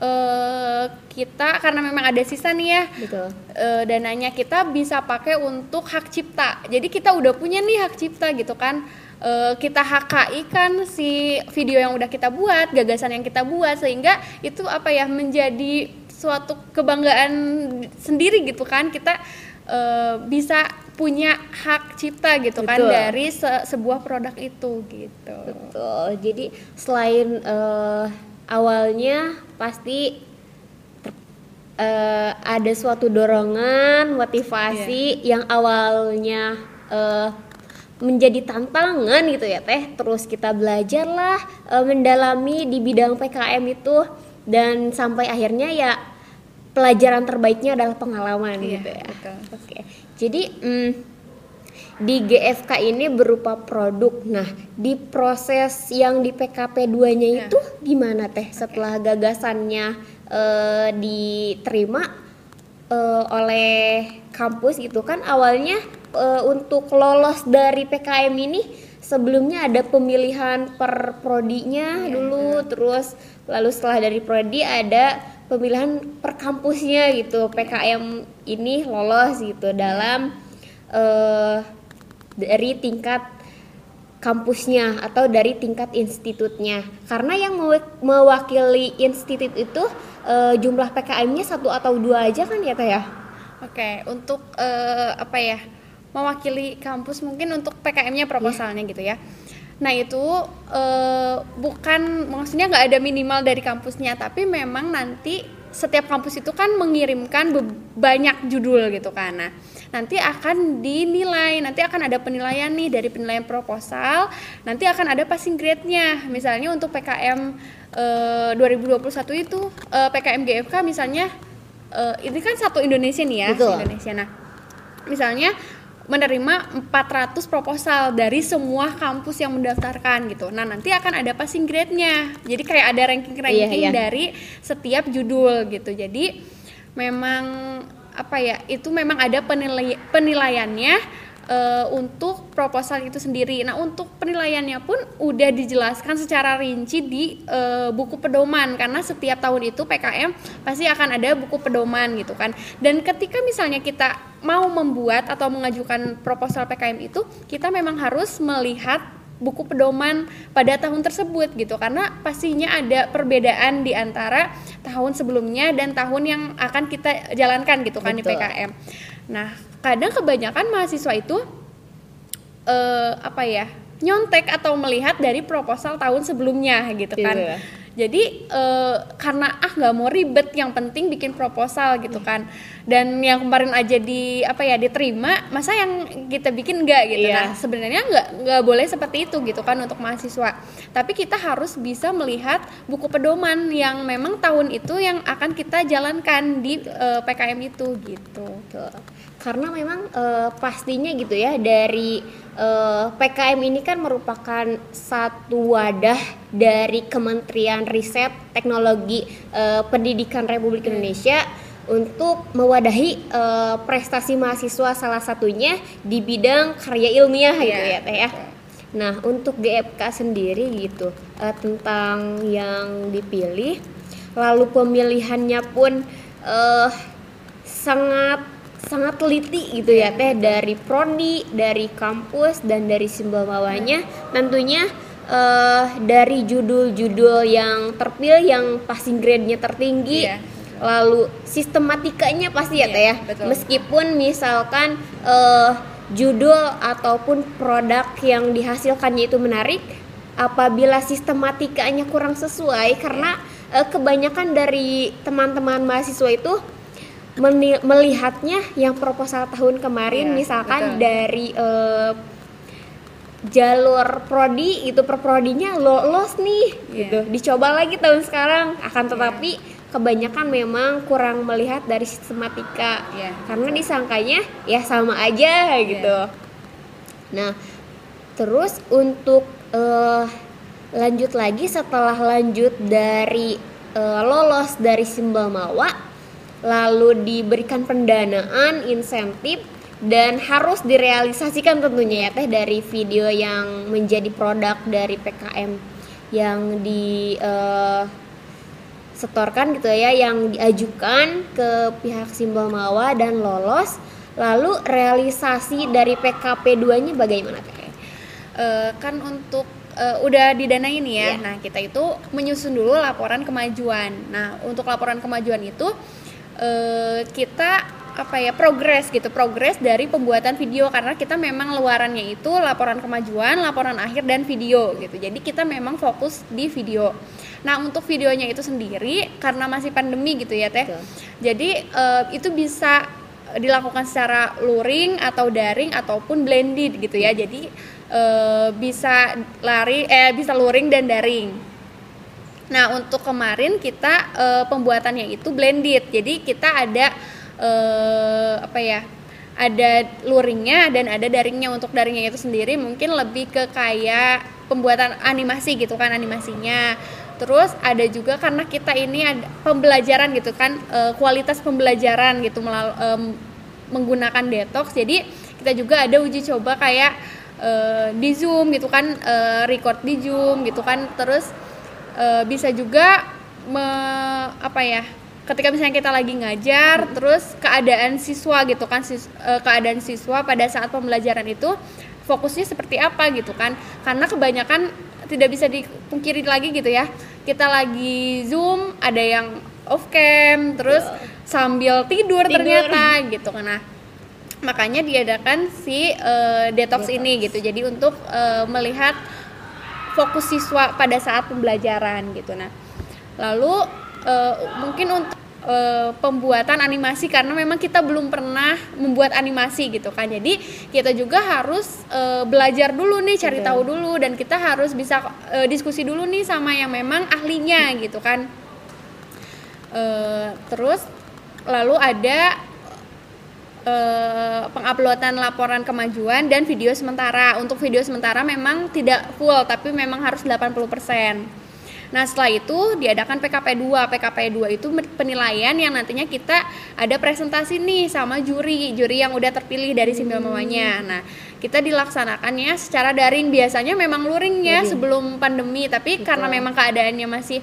uh, 0.00 0.84
kita 1.10 1.64
karena 1.64 1.80
memang 1.80 2.12
ada 2.12 2.22
sisa 2.22 2.52
nih 2.52 2.68
ya 2.68 2.84
Betul. 3.00 3.26
Uh, 3.56 3.82
dananya 3.88 4.30
kita 4.30 4.68
bisa 4.68 5.00
pakai 5.00 5.40
untuk 5.40 5.88
hak 5.88 6.12
cipta. 6.12 6.60
Jadi 6.68 6.92
kita 6.92 7.16
udah 7.16 7.32
punya 7.32 7.64
nih 7.64 7.88
hak 7.88 7.94
cipta 7.96 8.30
gitu 8.36 8.52
kan 8.54 8.84
uh, 9.20 9.54
kita 9.56 9.80
HKI 9.80 10.42
kan 10.48 10.72
si 10.88 11.40
video 11.52 11.80
yang 11.80 11.92
udah 11.96 12.08
kita 12.08 12.28
buat 12.28 12.72
gagasan 12.72 13.16
yang 13.16 13.24
kita 13.24 13.44
buat 13.46 13.80
sehingga 13.80 14.18
itu 14.44 14.64
apa 14.66 14.92
ya 14.92 15.08
menjadi 15.08 15.92
suatu 16.08 16.56
kebanggaan 16.72 17.32
sendiri 18.00 18.40
gitu 18.48 18.64
kan 18.64 18.88
kita 18.88 19.20
uh, 19.68 20.16
bisa 20.24 20.64
punya 20.96 21.36
hak 21.36 22.00
cipta 22.00 22.40
gitu 22.40 22.64
kan 22.64 22.80
Betul. 22.80 22.92
dari 22.92 23.26
se 23.28 23.52
sebuah 23.68 24.00
produk 24.00 24.32
itu 24.40 24.80
gitu. 24.88 25.38
Betul. 25.44 26.06
Jadi 26.24 26.44
selain 26.72 27.44
uh, 27.44 28.08
awalnya 28.48 29.36
pasti 29.60 30.24
uh, 31.76 32.32
ada 32.32 32.72
suatu 32.72 33.12
dorongan, 33.12 34.16
motivasi 34.16 35.20
yang 35.20 35.44
awalnya 35.52 36.56
uh, 36.88 37.28
menjadi 37.96 38.44
tantangan 38.44 39.22
gitu 39.28 39.46
ya 39.46 39.60
teh. 39.60 39.96
Terus 39.96 40.24
kita 40.24 40.52
belajarlah 40.52 41.38
uh, 41.70 41.84
mendalami 41.84 42.68
di 42.68 42.78
bidang 42.78 43.16
PKM 43.16 43.64
itu 43.66 44.04
dan 44.44 44.92
sampai 44.92 45.26
akhirnya 45.26 45.68
ya 45.70 45.92
pelajaran 46.70 47.24
terbaiknya 47.24 47.72
adalah 47.72 47.96
pengalaman 47.96 48.60
Iya, 48.60 48.70
gitu 48.78 48.90
ya. 48.92 49.04
betul. 49.08 49.36
Oke. 49.56 49.78
Jadi 50.16 50.42
mm, 50.60 50.90
di 51.96 52.16
GFK 52.22 52.70
ini 52.84 53.08
berupa 53.08 53.56
produk. 53.56 54.20
Nah, 54.22 54.44
di 54.76 54.92
proses 54.94 55.88
yang 55.88 56.20
di 56.20 56.28
PKP 56.30 56.84
2-nya 56.84 57.28
Ya. 57.32 57.40
itu 57.48 57.56
gimana 57.80 58.28
Teh 58.28 58.52
setelah 58.52 59.00
gagasannya 59.00 59.96
eh, 60.28 60.88
diterima 60.92 62.04
eh, 62.86 63.24
oleh 63.32 63.72
kampus 64.30 64.76
gitu 64.76 65.00
kan 65.00 65.24
awalnya 65.24 65.80
eh, 66.14 66.42
untuk 66.46 66.90
lolos 66.92 67.42
dari 67.48 67.88
PKM 67.88 68.34
ini 68.36 68.62
sebelumnya 69.06 69.70
ada 69.70 69.86
pemilihan 69.86 70.74
per 70.74 71.22
prodinya 71.22 72.02
Iya, 72.02 72.10
dulu 72.10 72.58
terus 72.66 73.14
lalu 73.46 73.70
setelah 73.70 74.02
dari 74.02 74.18
prodi 74.18 74.66
ada 74.66 75.22
pemilihan 75.46 76.02
per 76.18 76.34
kampusnya 76.34 77.14
gitu. 77.14 77.46
PKM 77.54 78.26
ini 78.50 78.82
lolos 78.82 79.38
gitu 79.38 79.70
dalam 79.70 80.34
eh, 80.90 81.62
dari 82.34 82.70
tingkat 82.82 83.22
kampusnya 84.18 84.98
atau 85.06 85.30
dari 85.30 85.54
tingkat 85.54 85.94
institutnya. 85.94 86.82
Karena 87.06 87.38
yang 87.38 87.54
mewa- 87.54 87.94
mewakili 88.02 88.90
institut 88.98 89.54
itu 89.54 89.86
eh, 90.26 90.58
jumlah 90.58 90.90
PKM-nya 90.90 91.46
satu 91.46 91.70
atau 91.70 91.94
dua 91.94 92.26
aja 92.26 92.42
kan 92.42 92.58
ya 92.58 92.74
teh 92.74 92.90
ya? 92.90 93.06
Oke, 93.62 94.02
untuk 94.10 94.42
eh, 94.58 95.14
apa 95.14 95.38
ya 95.38 95.58
mewakili 96.16 96.80
kampus 96.80 97.20
mungkin 97.20 97.52
untuk 97.52 97.76
PKM-nya 97.84 98.24
proposalnya 98.24 98.80
gitu 98.88 99.04
ya. 99.04 99.20
Nah 99.76 99.92
itu 99.92 100.24
eh, 100.72 101.36
bukan 101.60 102.32
maksudnya 102.32 102.72
nggak 102.72 102.84
ada 102.88 102.98
minimal 102.98 103.44
dari 103.44 103.60
kampusnya, 103.60 104.16
tapi 104.16 104.48
memang 104.48 104.88
nanti 104.88 105.44
setiap 105.76 106.08
kampus 106.08 106.40
itu 106.40 106.56
kan 106.56 106.72
mengirimkan 106.80 107.52
banyak 107.92 108.48
judul 108.48 108.88
gitu 108.88 109.12
kan. 109.12 109.36
Nah 109.36 109.50
nanti 109.92 110.16
akan 110.16 110.80
dinilai, 110.80 111.60
nanti 111.60 111.84
akan 111.84 112.08
ada 112.08 112.16
penilaian 112.16 112.72
nih 112.72 112.88
dari 112.88 113.12
penilaian 113.12 113.44
proposal, 113.44 114.32
nanti 114.64 114.88
akan 114.88 115.12
ada 115.12 115.28
passing 115.28 115.60
grade-nya. 115.60 116.24
Misalnya 116.32 116.72
untuk 116.72 116.88
PKM 116.96 117.52
eh, 117.92 118.52
2021 118.56 119.44
itu 119.44 119.60
eh, 119.92 120.08
PKM 120.08 120.42
GFK 120.48 120.74
misalnya 120.80 121.28
eh, 121.92 122.16
ini 122.24 122.40
kan 122.40 122.56
satu 122.56 122.80
Indonesia 122.80 123.20
nih 123.20 123.38
ya, 123.44 123.48
Betul. 123.52 123.76
Indonesia. 123.84 124.12
Nah, 124.16 124.28
misalnya 125.04 125.52
menerima 126.06 126.86
400 126.86 127.50
proposal 127.50 128.14
dari 128.14 128.38
semua 128.38 128.94
kampus 128.94 129.42
yang 129.42 129.58
mendaftarkan 129.58 130.30
gitu. 130.30 130.54
Nah, 130.54 130.62
nanti 130.62 130.94
akan 130.94 131.22
ada 131.22 131.34
passing 131.34 131.66
grade-nya. 131.66 132.30
Jadi 132.46 132.62
kayak 132.62 132.86
ada 132.94 133.02
ranking-ranking 133.10 133.82
Iya, 133.82 133.90
iya. 133.90 133.92
dari 133.92 134.30
setiap 134.62 135.10
judul 135.10 135.66
gitu. 135.66 135.90
Jadi 135.90 136.42
memang 136.94 137.44
apa 138.14 138.36
ya? 138.38 138.62
Itu 138.70 138.94
memang 138.94 139.18
ada 139.18 139.42
penilai 139.42 139.98
penilaiannya 140.14 141.25
eh, 141.46 141.86
untuk 141.94 142.50
proposal 142.52 143.06
itu 143.06 143.18
sendiri. 143.18 143.62
Nah, 143.62 143.78
untuk 143.78 144.10
penilaiannya 144.18 144.78
pun 144.82 144.98
udah 145.18 145.50
dijelaskan 145.54 146.18
secara 146.18 146.58
rinci 146.58 147.02
di 147.02 147.24
eh, 147.46 147.90
buku 147.90 148.18
pedoman 148.18 148.74
karena 148.74 149.00
setiap 149.02 149.38
tahun 149.40 149.72
itu 149.74 149.82
PKM 149.86 150.30
pasti 150.66 150.84
akan 150.86 151.18
ada 151.18 151.34
buku 151.38 151.56
pedoman 151.62 152.18
gitu 152.18 152.34
kan. 152.34 152.52
Dan 152.82 153.00
ketika 153.00 153.42
misalnya 153.42 153.80
kita 153.80 154.18
mau 154.44 154.68
membuat 154.68 155.26
atau 155.32 155.50
mengajukan 155.50 156.20
proposal 156.20 156.68
PKM 156.68 156.98
itu, 157.02 157.24
kita 157.50 157.72
memang 157.72 157.98
harus 157.98 158.38
melihat 158.38 159.16
buku 159.36 159.68
pedoman 159.68 160.24
pada 160.56 160.80
tahun 160.80 161.04
tersebut 161.04 161.52
gitu 161.60 161.76
karena 161.76 162.08
pastinya 162.24 162.72
ada 162.72 163.08
perbedaan 163.12 163.84
di 163.84 163.92
antara 163.92 164.52
tahun 164.80 165.12
sebelumnya 165.12 165.76
dan 165.76 165.92
tahun 165.92 166.22
yang 166.24 166.42
akan 166.56 166.88
kita 166.88 167.36
jalankan 167.36 167.84
gitu 167.84 168.00
kan 168.00 168.16
di. 168.16 168.24
PKM. 168.24 168.70
Nah, 169.26 169.52
kadang 169.86 170.10
kebanyakan 170.10 170.66
mahasiswa 170.74 171.14
itu 171.14 171.38
eh 172.66 173.12
apa 173.22 173.42
ya? 173.46 173.66
nyontek 174.00 174.52
atau 174.52 174.76
melihat 174.76 175.16
dari 175.16 175.40
proposal 175.40 175.96
tahun 175.96 176.20
sebelumnya 176.20 176.84
gitu 176.96 177.16
kan. 177.16 177.36
Iya. 177.36 177.56
Jadi 177.96 178.44
eh, 178.44 178.96
karena 179.16 179.56
ah 179.56 179.72
nggak 179.72 179.94
mau 179.96 180.12
ribet, 180.12 180.52
yang 180.52 180.68
penting 180.76 181.08
bikin 181.08 181.32
proposal 181.32 181.96
gitu 182.04 182.20
kan. 182.20 182.44
Dan 182.84 183.24
yang 183.24 183.40
kemarin 183.40 183.72
aja 183.72 183.96
di 183.96 184.44
apa 184.44 184.68
ya 184.68 184.76
diterima, 184.76 185.48
masa 185.48 185.72
yang 185.72 186.04
kita 186.28 186.52
bikin 186.52 186.84
nggak 186.84 187.02
gitu 187.16 187.24
Iya. 187.32 187.40
Nah, 187.40 187.50
sebenarnya 187.56 188.02
nggak 188.04 188.26
nggak 188.44 188.62
boleh 188.68 188.84
seperti 188.84 189.24
itu 189.24 189.40
gitu 189.48 189.64
kan 189.64 189.80
untuk 189.80 189.96
mahasiswa. 189.96 190.60
Tapi 190.92 191.16
kita 191.16 191.40
harus 191.40 191.80
bisa 191.80 192.12
melihat 192.12 192.60
buku 192.84 193.08
pedoman 193.08 193.72
yang 193.72 194.04
memang 194.04 194.36
tahun 194.44 194.76
itu 194.76 195.00
yang 195.00 195.24
akan 195.24 195.56
kita 195.56 195.88
jalankan 195.88 196.60
di 196.60 196.84
eh, 196.84 197.24
PKM 197.24 197.60
itu 197.64 197.96
gitu. 198.04 198.44
Betul. 198.68 198.92
Karena 199.46 199.70
memang 199.70 200.10
eh, 200.10 200.50
pastinya 200.58 201.06
gitu 201.14 201.38
ya 201.38 201.54
dari 201.54 202.18
eh, 202.58 203.06
PKM 203.14 203.62
ini 203.62 203.78
kan 203.78 204.02
merupakan 204.02 204.66
satu 204.90 205.78
wadah 205.78 206.18
dari 206.50 207.06
Kementerian 207.06 207.86
Riset 207.86 208.34
Teknologi 208.50 209.22
eh, 209.54 209.86
Pendidikan 209.86 210.50
Republik 210.50 210.90
Indonesia 210.90 211.46
untuk 211.86 212.50
mewadahi 212.58 213.30
eh, 213.30 213.76
prestasi 213.86 214.34
mahasiswa 214.34 214.98
salah 214.98 215.22
satunya 215.22 215.78
di 216.02 216.18
bidang 216.18 216.74
karya 216.82 217.22
ilmiah 217.22 217.54
gitu 217.54 217.70
Iya, 217.70 217.94
ya 217.94 218.00
Teh 218.02 218.18
ya. 218.18 218.30
Nah, 218.98 219.14
untuk 219.22 219.62
GFK 219.62 220.00
sendiri 220.10 220.74
gitu 220.74 221.14
eh, 221.38 221.54
tentang 221.62 222.42
yang 222.50 223.14
dipilih 223.14 223.78
lalu 224.34 224.66
pemilihannya 224.74 225.62
pun 225.70 226.02
eh 226.42 226.90
sangat 227.62 228.55
sangat 228.84 229.16
teliti 229.16 229.80
gitu 229.80 229.96
ya 229.96 230.12
teh 230.12 230.36
dari 230.36 230.76
prodi, 230.76 231.42
dari 231.48 231.88
kampus 231.90 232.60
dan 232.62 232.86
dari 232.86 233.08
simbol 233.08 233.48
bawahnya 233.48 234.04
tentunya 234.30 234.84
eh 235.26 235.84
dari 236.06 236.46
judul-judul 236.46 237.42
yang 237.50 237.98
terpilih 237.98 238.44
yang 238.46 238.64
passing 238.86 239.18
grade-nya 239.18 239.58
tertinggi 239.58 240.22
Iya. 240.22 240.38
lalu 240.78 241.26
sistematikanya 241.42 242.54
pasti 242.54 242.78
ya 242.78 242.86
Iya, 242.86 242.94
teh 242.94 243.04
ya 243.10 243.14
betul. 243.26 243.44
meskipun 243.50 244.06
misalkan 244.14 244.94
eh 245.26 245.72
judul 246.14 246.54
ataupun 246.78 247.42
produk 247.58 248.06
yang 248.22 248.54
dihasilkannya 248.54 249.26
itu 249.26 249.38
menarik 249.42 249.82
apabila 250.38 251.02
sistematikanya 251.02 252.06
kurang 252.06 252.38
sesuai 252.38 252.94
karena 253.02 253.34
eh, 253.74 253.82
kebanyakan 253.90 254.54
dari 254.54 255.10
teman-teman 255.26 255.82
mahasiswa 255.82 256.30
itu 256.30 256.62
melihatnya 257.82 258.64
yang 258.74 258.96
proposal 258.96 259.44
tahun 259.52 259.76
kemarin 259.78 260.32
Iya, 260.32 260.36
misalkan 260.36 260.82
betul. 260.96 261.00
dari 261.00 261.46
eh, 261.52 262.12
jalur 263.46 264.24
prodi 264.26 264.88
itu 264.88 265.04
per 265.04 265.20
prodinya 265.20 265.76
lolos 265.76 266.34
nih 266.40 266.66
Iya. 266.90 266.96
gitu 266.98 267.18
dicoba 267.28 267.76
lagi 267.76 268.00
tahun 268.00 268.24
sekarang 268.24 268.80
akan 268.82 269.04
tetapi 269.06 269.50
kebanyakan 269.86 270.46
memang 270.50 271.06
kurang 271.06 271.46
melihat 271.46 271.84
dari 271.84 272.08
sistematika 272.08 273.06
Iya. 273.14 273.30
karena 273.46 273.68
disangkanya 273.70 274.40
ya 274.64 274.80
sama 274.82 275.14
aja 275.20 275.78
gitu 275.84 276.18
nah 277.30 277.52
terus 278.34 278.80
untuk 278.88 279.44
eh, 279.70 280.24
lanjut 280.90 281.36
lagi 281.36 281.68
setelah 281.68 282.16
lanjut 282.16 282.72
dari 282.80 283.60
eh, 283.92 284.20
lolos 284.24 284.80
dari 284.80 285.04
simbol 285.04 285.52
mawa 285.52 286.05
lalu 286.66 287.22
diberikan 287.22 287.86
pendanaan 287.86 288.82
insentif 288.90 289.62
dan 290.02 290.42
harus 290.42 290.82
direalisasikan 290.82 291.78
tentunya 291.78 292.28
ya 292.28 292.30
teh 292.34 292.50
dari 292.50 292.82
video 292.82 293.30
yang 293.30 293.88
menjadi 293.88 294.28
produk 294.34 294.76
dari 294.84 295.16
PKM 295.16 295.70
yang 296.34 296.82
di 296.82 297.38
eh, 297.38 298.04
setorkan 299.16 299.78
gitu 299.78 299.88
ya 299.88 300.12
yang 300.12 300.52
diajukan 300.52 301.46
ke 301.56 301.70
pihak 302.04 302.28
simbol 302.34 302.68
mawa 302.68 303.16
dan 303.16 303.40
lolos 303.40 303.96
lalu 304.36 304.76
realisasi 304.84 305.88
dari 305.88 306.12
PKP 306.20 306.76
2 306.76 307.04
nya 307.08 307.12
bagaimana 307.16 307.56
teh? 307.64 307.76
Eh, 308.56 308.90
kan 309.00 309.16
untuk 309.24 309.64
eh, 309.96 310.16
udah 310.20 310.52
didanai 310.52 311.00
nih 311.00 311.14
ya. 311.16 311.28
Iya. 311.32 311.34
Nah, 311.40 311.54
kita 311.60 311.80
itu 311.80 312.04
menyusun 312.36 312.76
dulu 312.76 312.92
laporan 312.92 313.44
kemajuan. 313.48 314.12
Nah, 314.28 314.60
untuk 314.68 314.84
laporan 314.84 315.24
kemajuan 315.24 315.64
itu 315.64 315.88
eh, 316.60 317.20
kita 317.30 317.96
apa 318.16 318.40
ya 318.40 318.56
progres 318.56 319.12
gitu 319.12 319.28
progres 319.28 319.76
dari 319.76 320.08
pembuatan 320.08 320.56
video 320.56 320.88
karena 320.88 321.12
kita 321.12 321.36
memang 321.36 321.76
luarannya 321.76 322.32
itu 322.32 322.48
laporan 322.48 322.96
kemajuan 322.96 323.60
laporan 323.60 324.00
akhir 324.00 324.24
dan 324.24 324.48
video 324.48 324.96
gitu. 324.96 325.20
Jadi 325.20 325.38
kita 325.44 325.68
memang 325.68 326.00
fokus 326.00 326.40
di 326.48 326.72
video. 326.72 327.12
Nah 327.60 327.76
untuk 327.84 328.08
videonya 328.08 328.48
itu 328.48 328.64
sendiri 328.64 329.36
karena 329.36 329.68
masih 329.68 329.92
pandemi 329.92 330.40
gitu 330.40 330.56
ya 330.56 330.72
teh 330.72 330.88
Betul. 330.88 331.04
jadi 331.44 331.70
eh, 331.84 332.24
itu 332.32 332.48
bisa 332.56 333.04
dilakukan 333.60 334.08
secara 334.08 334.58
luring 334.64 335.20
atau 335.20 335.52
daring 335.52 335.92
ataupun 335.92 336.48
blended 336.48 336.96
gitu 336.96 337.20
ya. 337.20 337.36
Jadi 337.36 337.68
eh, 338.08 338.68
bisa 338.80 339.36
lari 339.60 340.08
eh 340.08 340.32
bisa 340.32 340.56
luring 340.56 340.88
dan 340.88 341.04
daring 341.04 341.75
Nah, 342.66 342.98
untuk 342.98 343.22
kemarin 343.22 343.78
kita 343.78 344.14
eh, 344.34 344.64
pembuatannya 344.66 345.30
itu 345.30 345.48
blended. 345.54 346.10
Jadi 346.10 346.42
kita 346.42 346.86
ada 346.86 347.06
eh, 347.60 348.54
apa 348.62 348.78
ya? 348.82 349.00
Ada 349.56 350.22
luringnya 350.28 350.92
dan 350.92 351.08
ada 351.08 351.26
daringnya. 351.30 351.70
Untuk 351.72 351.94
daringnya 351.94 352.28
itu 352.28 352.38
sendiri 352.42 352.74
mungkin 352.76 353.14
lebih 353.14 353.48
ke 353.48 353.70
kayak 353.70 354.44
pembuatan 354.66 355.14
animasi 355.22 355.78
gitu 355.78 355.94
kan 355.94 356.10
animasinya. 356.10 356.98
Terus 357.36 357.70
ada 357.84 358.02
juga 358.08 358.40
karena 358.40 358.64
kita 358.64 358.96
ini 358.96 359.20
ada 359.20 359.44
pembelajaran 359.62 360.32
gitu 360.34 360.50
kan 360.56 360.74
eh, 360.90 361.12
kualitas 361.16 361.62
pembelajaran 361.62 362.42
gitu 362.42 362.60
melalui 362.60 363.36
menggunakan 363.90 364.44
detox. 364.50 364.90
Jadi 364.94 365.22
kita 365.62 365.72
juga 365.74 366.02
ada 366.02 366.18
uji 366.18 366.42
coba 366.42 366.74
kayak 366.78 367.12
eh, 367.62 368.08
di 368.18 368.30
Zoom 368.34 368.74
gitu 368.74 368.90
kan 368.90 369.06
eh, 369.06 369.62
record 369.70 370.02
di 370.02 370.18
Zoom 370.18 370.66
gitu 370.66 370.82
kan. 370.82 371.06
Terus 371.14 371.50
eh, 372.16 372.42
bisa 372.48 372.72
juga 372.72 373.22
me- 373.66 374.50
apa 374.58 374.80
ya 374.82 375.02
ketika 375.46 375.70
misalnya 375.70 375.94
kita 375.94 376.10
lagi 376.10 376.34
ngajar 376.34 377.06
terus 377.14 377.54
keadaan 377.62 378.18
siswa 378.18 378.66
gitu 378.66 378.84
kan 378.90 379.06
sis- 379.06 379.30
eh, 379.38 379.60
keadaan 379.62 380.02
siswa 380.02 380.42
pada 380.42 380.66
saat 380.66 380.90
pembelajaran 380.90 381.46
itu 381.46 381.70
fokusnya 382.26 382.66
seperti 382.66 382.98
apa 382.98 383.30
gitu 383.30 383.54
kan. 383.54 383.78
Karena 384.02 384.26
kebanyakan 384.26 384.90
tidak 385.30 385.48
bisa 385.54 385.70
dipungkiri 385.70 386.42
lagi 386.42 386.74
gitu 386.74 386.90
ya. 386.90 387.06
Kita 387.46 387.70
lagi 387.70 388.42
zoom 388.50 388.98
ada 388.98 389.22
yang 389.22 389.62
off 389.86 390.10
cam 390.10 390.74
terus 390.74 391.06
sambil 391.46 392.02
tidur, 392.10 392.42
Tidur. 392.42 392.58
ternyata 392.58 393.22
gitu 393.30 393.54
kan. 393.54 393.62
Nah 393.62 393.80
makanya 394.66 395.06
diadakan 395.06 395.70
si 395.70 396.10
eh, 396.10 396.74
detox. 396.74 397.06
ini 397.06 397.46
gitu. 397.46 397.62
Jadi 397.62 397.86
untuk 397.86 398.18
eh, 398.26 398.66
melihat 398.66 399.14
fokus 400.16 400.48
siswa 400.48 400.96
pada 400.96 401.20
saat 401.20 401.52
pembelajaran 401.52 402.32
gitu. 402.32 402.56
Nah 402.56 402.72
lalu 403.36 403.84
eh, 404.24 404.54
mungkin 404.80 405.08
untuk 405.12 405.36
eh, 405.68 406.10
pembuatan 406.16 406.80
animasi 406.80 407.28
karena 407.28 407.52
memang 407.52 407.76
kita 407.76 408.00
belum 408.00 408.32
pernah 408.32 408.80
membuat 408.96 409.36
animasi 409.36 409.92
gitu 409.92 410.08
kan. 410.08 410.32
Jadi 410.32 410.56
kita 410.88 411.12
juga 411.12 411.44
harus 411.44 412.08
eh, 412.08 412.48
belajar 412.48 412.96
dulu 412.96 413.20
nih 413.20 413.36
cari 413.36 413.60
Betul. 413.60 413.68
tahu 413.68 413.80
dulu 413.92 414.12
dan 414.16 414.32
kita 414.32 414.56
harus 414.56 414.96
bisa 414.96 415.20
eh, 415.52 415.68
diskusi 415.68 416.00
dulu 416.00 416.24
nih 416.24 416.48
sama 416.48 416.72
yang 416.72 416.88
memang 416.88 417.28
ahlinya 417.28 417.92
gitu 418.00 418.16
kan. 418.24 418.48
Eh, 419.92 420.48
terus 420.72 421.04
lalu 421.66 421.98
ada 421.98 422.65
eh, 423.86 424.62
penguploadan 424.74 425.38
laporan 425.38 425.86
kemajuan 425.86 426.50
dan 426.50 426.66
video 426.66 426.90
sementara. 426.92 427.56
Untuk 427.62 427.78
video 427.78 428.02
sementara 428.02 428.42
memang 428.42 428.90
tidak 428.90 429.32
full 429.38 429.62
tapi 429.64 429.94
memang 429.94 430.20
harus 430.20 430.42
80%. 430.42 431.66
Nah, 432.14 432.22
setelah 432.22 432.50
itu 432.54 432.78
diadakan 433.02 433.42
PKP 433.42 433.82
2. 433.82 434.06
PKP 434.06 434.38
2 434.54 434.78
itu 434.78 434.86
penilaian 435.18 435.74
yang 435.74 435.90
nantinya 435.90 436.22
kita 436.22 436.62
ada 436.94 437.16
presentasi 437.18 437.82
nih 437.82 438.06
sama 438.06 438.38
juri, 438.38 438.94
juri 438.94 439.26
yang 439.26 439.34
udah 439.34 439.50
terpilih 439.50 439.90
dari 439.90 440.14
Simbil 440.14 440.38
Mawanya. 440.38 441.02
Nah, 441.02 441.20
kita 441.58 441.82
dilaksanakannya 441.82 442.78
secara 442.78 443.10
daring. 443.10 443.50
Biasanya 443.50 443.98
memang 443.98 444.22
luring 444.22 444.62
ya 444.62 444.82
Luring. 444.82 444.90
sebelum 444.90 445.24
pandemi, 445.42 445.90
tapi 445.90 446.22
karena 446.22 446.46
memang 446.46 446.78
keadaannya 446.78 447.26
masih 447.26 447.58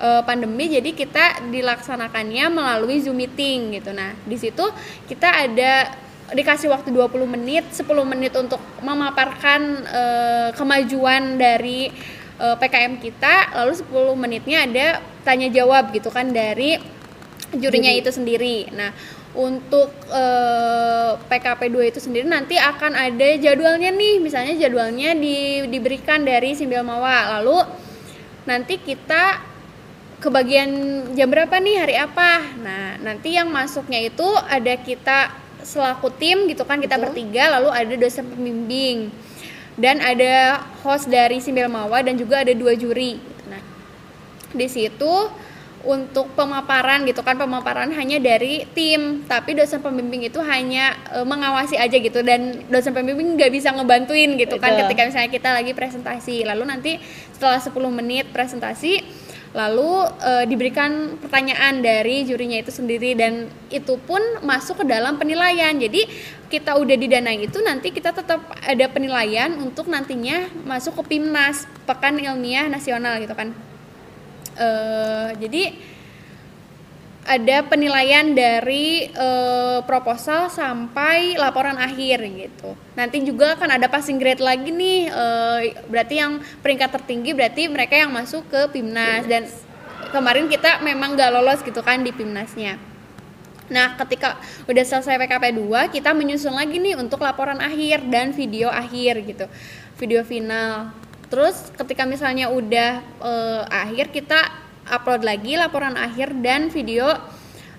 eh, 0.00 0.22
pandemi 0.24 0.72
jadi 0.72 0.90
kita 0.96 1.52
dilaksanakannya 1.52 2.44
melalui 2.48 2.98
Zoom 3.04 3.20
meeting 3.20 3.76
gitu. 3.76 3.92
Nah, 3.92 4.16
di 4.24 4.36
situ 4.40 4.64
kita 5.06 5.28
ada 5.28 5.92
dikasih 6.30 6.70
waktu 6.70 6.94
20 6.94 7.26
menit, 7.26 7.64
10 7.74 7.86
menit 8.06 8.32
untuk 8.38 8.62
memaparkan 8.80 9.60
eh, 9.84 10.48
kemajuan 10.56 11.36
dari 11.36 11.90
eh, 12.38 12.56
PKM 12.56 12.98
kita, 13.02 13.54
lalu 13.62 13.72
10 13.84 14.14
menitnya 14.16 14.58
ada 14.64 14.86
tanya 15.26 15.52
jawab 15.52 15.92
gitu 15.92 16.08
kan 16.08 16.30
dari 16.30 16.78
jurinya 17.54 17.90
Juri. 17.90 18.02
itu 18.02 18.10
sendiri. 18.14 18.56
Nah, 18.70 18.94
untuk 19.34 19.90
eh, 20.10 21.12
PKP 21.18 21.70
2 21.70 21.90
itu 21.90 22.00
sendiri 22.02 22.26
nanti 22.26 22.58
akan 22.58 22.94
ada 22.94 23.28
jadwalnya 23.38 23.90
nih, 23.94 24.22
misalnya 24.22 24.54
jadwalnya 24.58 25.14
di, 25.14 25.66
diberikan 25.70 26.22
dari 26.22 26.54
Simbil 26.54 26.82
Mawa. 26.86 27.38
Lalu 27.38 27.58
nanti 28.46 28.78
kita 28.78 29.49
kebagian 30.20 30.70
jam 31.16 31.26
berapa 31.32 31.56
nih 31.56 31.76
hari 31.80 31.96
apa? 31.96 32.44
Nah 32.60 33.00
nanti 33.00 33.34
yang 33.34 33.48
masuknya 33.48 34.04
itu 34.04 34.28
ada 34.46 34.76
kita 34.76 35.32
selaku 35.64 36.12
tim 36.16 36.48
gitu 36.48 36.64
kan 36.64 36.80
kita 36.80 36.96
Betul. 36.96 37.04
bertiga 37.12 37.58
lalu 37.58 37.68
ada 37.72 37.94
dosen 37.96 38.28
pembimbing. 38.28 39.10
Dan 39.80 39.96
ada 40.04 40.60
host 40.84 41.08
dari 41.08 41.40
Simbil 41.40 41.72
Mawa 41.72 42.04
dan 42.04 42.20
juga 42.20 42.44
ada 42.44 42.52
dua 42.52 42.76
juri. 42.76 43.16
Nah 43.48 43.64
di 44.52 44.68
situ 44.68 45.32
untuk 45.80 46.28
pemaparan 46.36 47.08
gitu 47.08 47.24
kan 47.24 47.40
pemaparan 47.40 47.88
hanya 47.96 48.20
dari 48.20 48.68
tim. 48.76 49.24
Tapi 49.24 49.56
dosen 49.56 49.80
pembimbing 49.80 50.28
itu 50.28 50.36
hanya 50.44 51.00
e, 51.16 51.24
mengawasi 51.24 51.80
aja 51.80 51.96
gitu. 51.96 52.20
Dan 52.20 52.68
dosen 52.68 52.92
pembimbing 52.92 53.40
nggak 53.40 53.48
bisa 53.48 53.72
ngebantuin 53.72 54.36
gitu 54.36 54.60
kan 54.60 54.76
Betul. 54.76 54.80
ketika 54.84 55.00
misalnya 55.08 55.30
kita 55.32 55.48
lagi 55.56 55.72
presentasi. 55.72 56.44
Lalu 56.44 56.64
nanti 56.68 56.92
setelah 57.32 57.56
10 57.56 57.72
menit 57.88 58.28
presentasi 58.28 59.00
lalu 59.50 60.06
e, 60.22 60.32
diberikan 60.46 61.18
pertanyaan 61.18 61.82
dari 61.82 62.22
jurinya 62.22 62.62
itu 62.62 62.70
sendiri 62.70 63.18
dan 63.18 63.50
itu 63.66 63.98
pun 64.06 64.22
masuk 64.46 64.82
ke 64.82 64.84
dalam 64.86 65.18
penilaian. 65.18 65.74
Jadi 65.74 66.06
kita 66.46 66.78
udah 66.78 66.96
didanai 66.98 67.46
itu 67.46 67.58
nanti 67.62 67.90
kita 67.90 68.14
tetap 68.14 68.42
ada 68.62 68.86
penilaian 68.90 69.50
untuk 69.58 69.90
nantinya 69.90 70.46
masuk 70.62 71.02
ke 71.02 71.14
PIMNAS 71.14 71.66
Pekan 71.86 72.22
Ilmiah 72.22 72.70
Nasional 72.70 73.18
gitu 73.22 73.34
kan. 73.34 73.50
Eh, 74.60 75.28
jadi 75.40 75.62
ada 77.26 77.62
penilaian 77.68 78.32
dari 78.32 79.06
eh, 79.12 79.78
proposal 79.84 80.48
sampai 80.48 81.36
laporan 81.36 81.76
akhir 81.76 82.24
gitu. 82.24 82.72
Nanti 82.96 83.20
juga 83.20 83.54
akan 83.60 83.76
ada 83.76 83.86
passing 83.92 84.16
grade 84.16 84.40
lagi 84.40 84.72
nih. 84.72 85.12
eh, 85.12 85.60
berarti 85.86 86.14
yang 86.16 86.40
peringkat 86.64 86.90
tertinggi 87.00 87.30
berarti 87.36 87.68
mereka 87.68 87.94
yang 87.96 88.10
masuk 88.10 88.48
ke 88.48 88.72
PIMNAS 88.72 89.28
dan 89.28 89.44
kemarin 90.10 90.48
kita 90.48 90.80
memang 90.80 91.14
gak 91.14 91.30
lolos 91.30 91.60
gitu 91.60 91.84
kan 91.84 92.00
di 92.00 92.10
PIMNASnya. 92.10 92.80
Nah, 93.70 93.94
ketika 93.94 94.34
udah 94.66 94.82
selesai 94.82 95.14
PKP 95.14 95.54
2, 95.54 95.94
kita 95.94 96.10
menyusun 96.10 96.58
lagi 96.58 96.82
nih 96.82 96.98
untuk 96.98 97.22
laporan 97.22 97.62
akhir 97.62 98.02
dan 98.10 98.34
video 98.34 98.66
akhir 98.66 99.22
gitu. 99.22 99.46
Video 99.94 100.26
final. 100.26 100.90
Terus 101.30 101.70
ketika 101.78 102.02
misalnya 102.02 102.50
udah 102.50 102.98
eh, 103.22 103.62
akhir 103.70 104.10
kita 104.10 104.69
upload 104.90 105.22
lagi 105.22 105.54
laporan 105.54 105.94
akhir 105.94 106.34
dan 106.42 106.68
video 106.68 107.06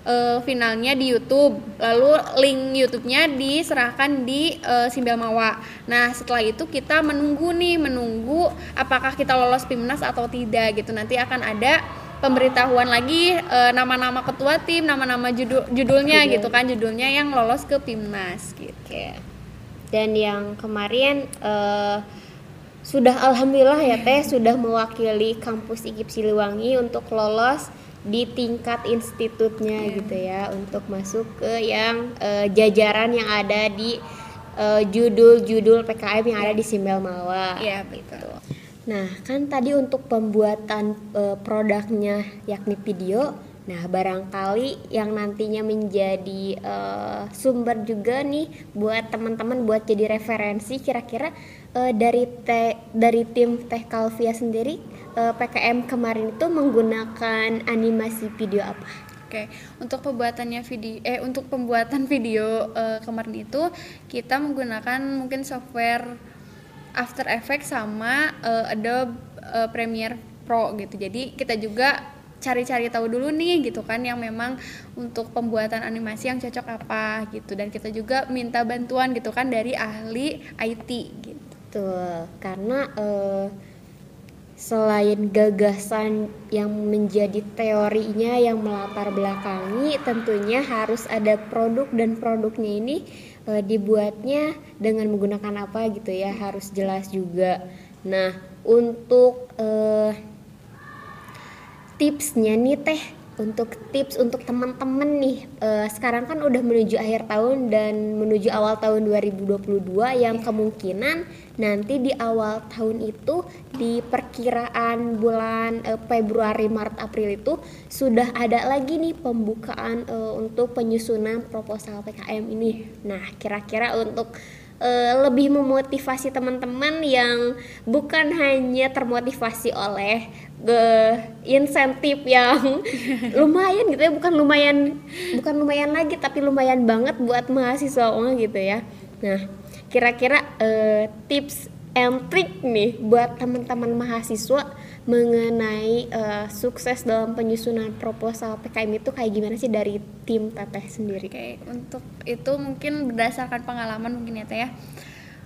uh, 0.06 0.38
finalnya 0.42 0.96
di 0.96 1.12
YouTube 1.14 1.60
lalu 1.78 2.12
link 2.40 2.60
YouTube-nya 2.82 3.30
diserahkan 3.36 4.24
di 4.26 4.58
uh, 4.62 4.88
Simbel 4.90 5.18
Mawa 5.18 5.60
nah 5.86 6.10
setelah 6.10 6.42
itu 6.42 6.66
kita 6.66 7.04
menunggu 7.04 7.52
nih 7.54 7.78
menunggu 7.78 8.50
apakah 8.74 9.14
kita 9.14 9.36
lolos 9.36 9.66
PIMNAS 9.68 10.02
atau 10.02 10.26
tidak 10.26 10.80
gitu 10.80 10.90
nanti 10.90 11.18
akan 11.18 11.40
ada 11.42 11.82
pemberitahuan 12.22 12.86
lagi 12.86 13.34
nama-nama 13.74 14.22
uh, 14.22 14.26
ketua 14.30 14.62
tim 14.62 14.86
nama-nama 14.86 15.34
judul 15.34 15.66
judulnya 15.74 16.22
Judul. 16.22 16.34
gitu 16.38 16.48
kan 16.54 16.64
judulnya 16.70 17.10
yang 17.10 17.34
lolos 17.34 17.66
ke 17.66 17.82
PIMNAS 17.82 18.54
gitu 18.54 18.74
okay. 18.86 19.18
dan 19.90 20.14
yang 20.14 20.54
kemarin 20.54 21.26
uh, 21.42 21.98
sudah 22.92 23.16
alhamdulillah 23.24 23.80
ya 23.80 23.96
teh 24.04 24.20
sudah 24.20 24.52
mewakili 24.52 25.32
kampus 25.40 25.88
IKIP 25.88 26.12
Siliwangi 26.12 26.76
untuk 26.76 27.08
lolos 27.08 27.72
di 28.04 28.28
tingkat 28.28 28.84
institutnya 28.84 29.88
yeah. 29.88 29.94
gitu 29.96 30.14
ya 30.20 30.42
untuk 30.52 30.84
masuk 30.92 31.24
ke 31.40 31.72
yang 31.72 32.12
uh, 32.20 32.44
jajaran 32.52 33.16
yang 33.16 33.30
ada 33.32 33.72
di 33.72 33.96
eh, 34.60 34.82
judul-judul 34.84 35.80
uh, 35.80 35.86
PKM 35.88 36.24
yang 36.36 36.40
ada 36.44 36.52
di 36.52 36.60
Simbel 36.60 37.00
Mawa. 37.00 37.56
Iya, 37.62 37.80
yeah, 37.80 37.82
betul. 37.88 38.28
Nah, 38.84 39.08
kan 39.24 39.48
tadi 39.48 39.72
untuk 39.72 40.04
pembuatan 40.10 40.92
uh, 41.16 41.38
produknya 41.40 42.26
yakni 42.44 42.76
video 42.76 43.32
Nah, 43.62 43.86
barangkali 43.86 44.90
yang 44.90 45.14
nantinya 45.14 45.62
menjadi 45.62 46.58
uh, 46.66 47.30
sumber 47.30 47.86
juga 47.86 48.26
nih 48.26 48.50
buat 48.74 49.14
teman-teman 49.14 49.62
buat 49.62 49.86
jadi 49.86 50.18
referensi 50.18 50.82
kira-kira 50.82 51.30
uh, 51.76 51.92
dari 51.92 52.24
te 52.44 52.76
dari 52.92 53.24
tim 53.28 53.60
Teh 53.68 53.84
Kalvia 53.88 54.32
sendiri 54.36 54.80
uh, 55.16 55.32
eh, 55.32 55.34
PKM 55.36 55.88
kemarin 55.88 56.32
itu 56.36 56.46
menggunakan 56.48 57.64
animasi 57.68 58.32
video 58.36 58.64
apa? 58.64 58.86
Oke, 59.28 59.48
untuk 59.80 60.04
pembuatannya 60.04 60.60
video 60.60 61.00
eh 61.04 61.18
untuk 61.24 61.48
pembuatan 61.48 62.04
video 62.04 62.68
uh, 62.76 63.00
kemarin 63.00 63.48
itu 63.48 63.62
kita 64.12 64.36
menggunakan 64.36 65.00
mungkin 65.00 65.40
software 65.40 66.20
After 66.92 67.24
Effects 67.24 67.72
sama 67.72 68.36
uh, 68.44 68.68
Adobe 68.68 69.16
uh, 69.40 69.68
Premiere 69.72 70.20
Pro 70.44 70.76
gitu. 70.76 71.00
Jadi 71.00 71.32
kita 71.32 71.56
juga 71.56 72.12
cari-cari 72.42 72.90
tahu 72.90 73.06
dulu 73.06 73.30
nih 73.30 73.70
gitu 73.70 73.86
kan 73.86 74.02
yang 74.02 74.18
memang 74.18 74.58
untuk 74.98 75.30
pembuatan 75.30 75.86
animasi 75.86 76.26
yang 76.26 76.42
cocok 76.42 76.66
apa 76.74 77.30
gitu 77.30 77.54
dan 77.54 77.70
kita 77.70 77.88
juga 77.94 78.26
minta 78.28 78.66
bantuan 78.66 79.14
gitu 79.14 79.30
kan 79.30 79.48
dari 79.48 79.72
ahli 79.78 80.42
IT 80.58 80.90
gitu. 81.22 81.51
Tuh, 81.72 82.28
karena 82.36 82.84
uh, 83.00 83.48
selain 84.60 85.32
gagasan 85.32 86.28
yang 86.52 86.68
menjadi 86.68 87.40
teorinya 87.56 88.36
yang 88.36 88.60
melatar 88.60 89.08
belakangi 89.08 89.96
tentunya 90.04 90.60
harus 90.60 91.08
ada 91.08 91.34
produk 91.34 91.88
dan 91.90 92.20
produknya 92.20 92.76
ini 92.76 92.96
uh, 93.48 93.64
dibuatnya 93.64 94.52
dengan 94.76 95.10
menggunakan 95.10 95.64
apa 95.64 95.88
gitu 95.96 96.12
ya 96.12 96.30
harus 96.36 96.68
jelas 96.76 97.08
juga. 97.08 97.64
Nah, 98.04 98.36
untuk 98.62 99.48
uh, 99.56 100.12
tipsnya 101.96 102.52
nih 102.52 102.78
teh 102.78 103.02
untuk 103.40 103.72
tips 103.96 104.20
untuk 104.20 104.44
teman-teman 104.44 105.08
nih 105.16 105.48
uh, 105.64 105.88
sekarang 105.88 106.28
kan 106.28 106.44
udah 106.44 106.60
menuju 106.60 107.00
akhir 107.00 107.24
tahun 107.32 107.72
dan 107.72 108.20
menuju 108.20 108.52
awal 108.52 108.76
tahun 108.76 109.08
2022 109.08 109.88
yang 110.20 110.44
kemungkinan 110.44 111.24
nanti 111.56 111.94
di 112.00 112.12
awal 112.16 112.60
tahun 112.68 113.00
itu 113.00 113.44
di 113.72 114.04
perkiraan 114.04 115.16
bulan 115.16 115.80
uh, 115.88 115.96
Februari 116.04 116.68
Maret 116.68 117.00
April 117.00 117.28
itu 117.32 117.56
sudah 117.88 118.36
ada 118.36 118.68
lagi 118.68 119.00
nih 119.00 119.16
pembukaan 119.16 120.04
uh, 120.08 120.36
untuk 120.36 120.76
penyusunan 120.76 121.44
proposal 121.48 122.04
PKM 122.04 122.44
ini. 122.48 122.88
Nah, 123.04 123.32
kira-kira 123.40 123.96
untuk 123.96 124.36
uh, 124.82 125.12
lebih 125.28 125.54
memotivasi 125.54 126.34
teman-teman 126.34 127.00
yang 127.06 127.56
bukan 127.86 128.34
hanya 128.34 128.90
termotivasi 128.90 129.70
oleh 129.72 130.28
uh, 130.66 131.14
insentif 131.42 132.22
yang 132.26 132.82
lumayan 133.38 133.90
gitu 133.90 134.02
ya 134.02 134.12
bukan 134.12 134.32
lumayan 134.34 134.76
bukan 135.38 135.54
lumayan 135.58 135.90
lagi 135.94 136.14
tapi 136.18 136.42
lumayan 136.42 136.86
banget 136.86 137.18
buat 137.18 137.50
mahasiswa 137.50 138.12
gitu 138.38 138.58
ya 138.58 138.82
nah 139.22 139.40
kira-kira 139.92 140.42
uh, 140.58 141.04
tips 141.28 141.68
and 141.92 142.32
trick 142.32 142.64
nih 142.64 142.96
buat 142.96 143.36
teman-teman 143.36 143.92
mahasiswa 143.92 144.72
mengenai 145.02 146.08
uh, 146.14 146.46
sukses 146.48 147.02
dalam 147.02 147.34
penyusunan 147.34 147.90
proposal 147.98 148.56
PKM 148.62 149.02
itu 149.02 149.10
kayak 149.10 149.30
gimana 149.34 149.54
sih 149.58 149.68
dari 149.68 149.98
tim 150.22 150.54
Teteh 150.54 150.86
sendiri? 150.86 151.26
Oke, 151.26 151.58
untuk 151.66 152.04
itu 152.22 152.52
mungkin 152.54 153.12
berdasarkan 153.12 153.66
pengalaman 153.66 154.22
mungkin 154.22 154.40
ya 154.40 154.46
Teh 154.46 154.58
ya. 154.62 154.68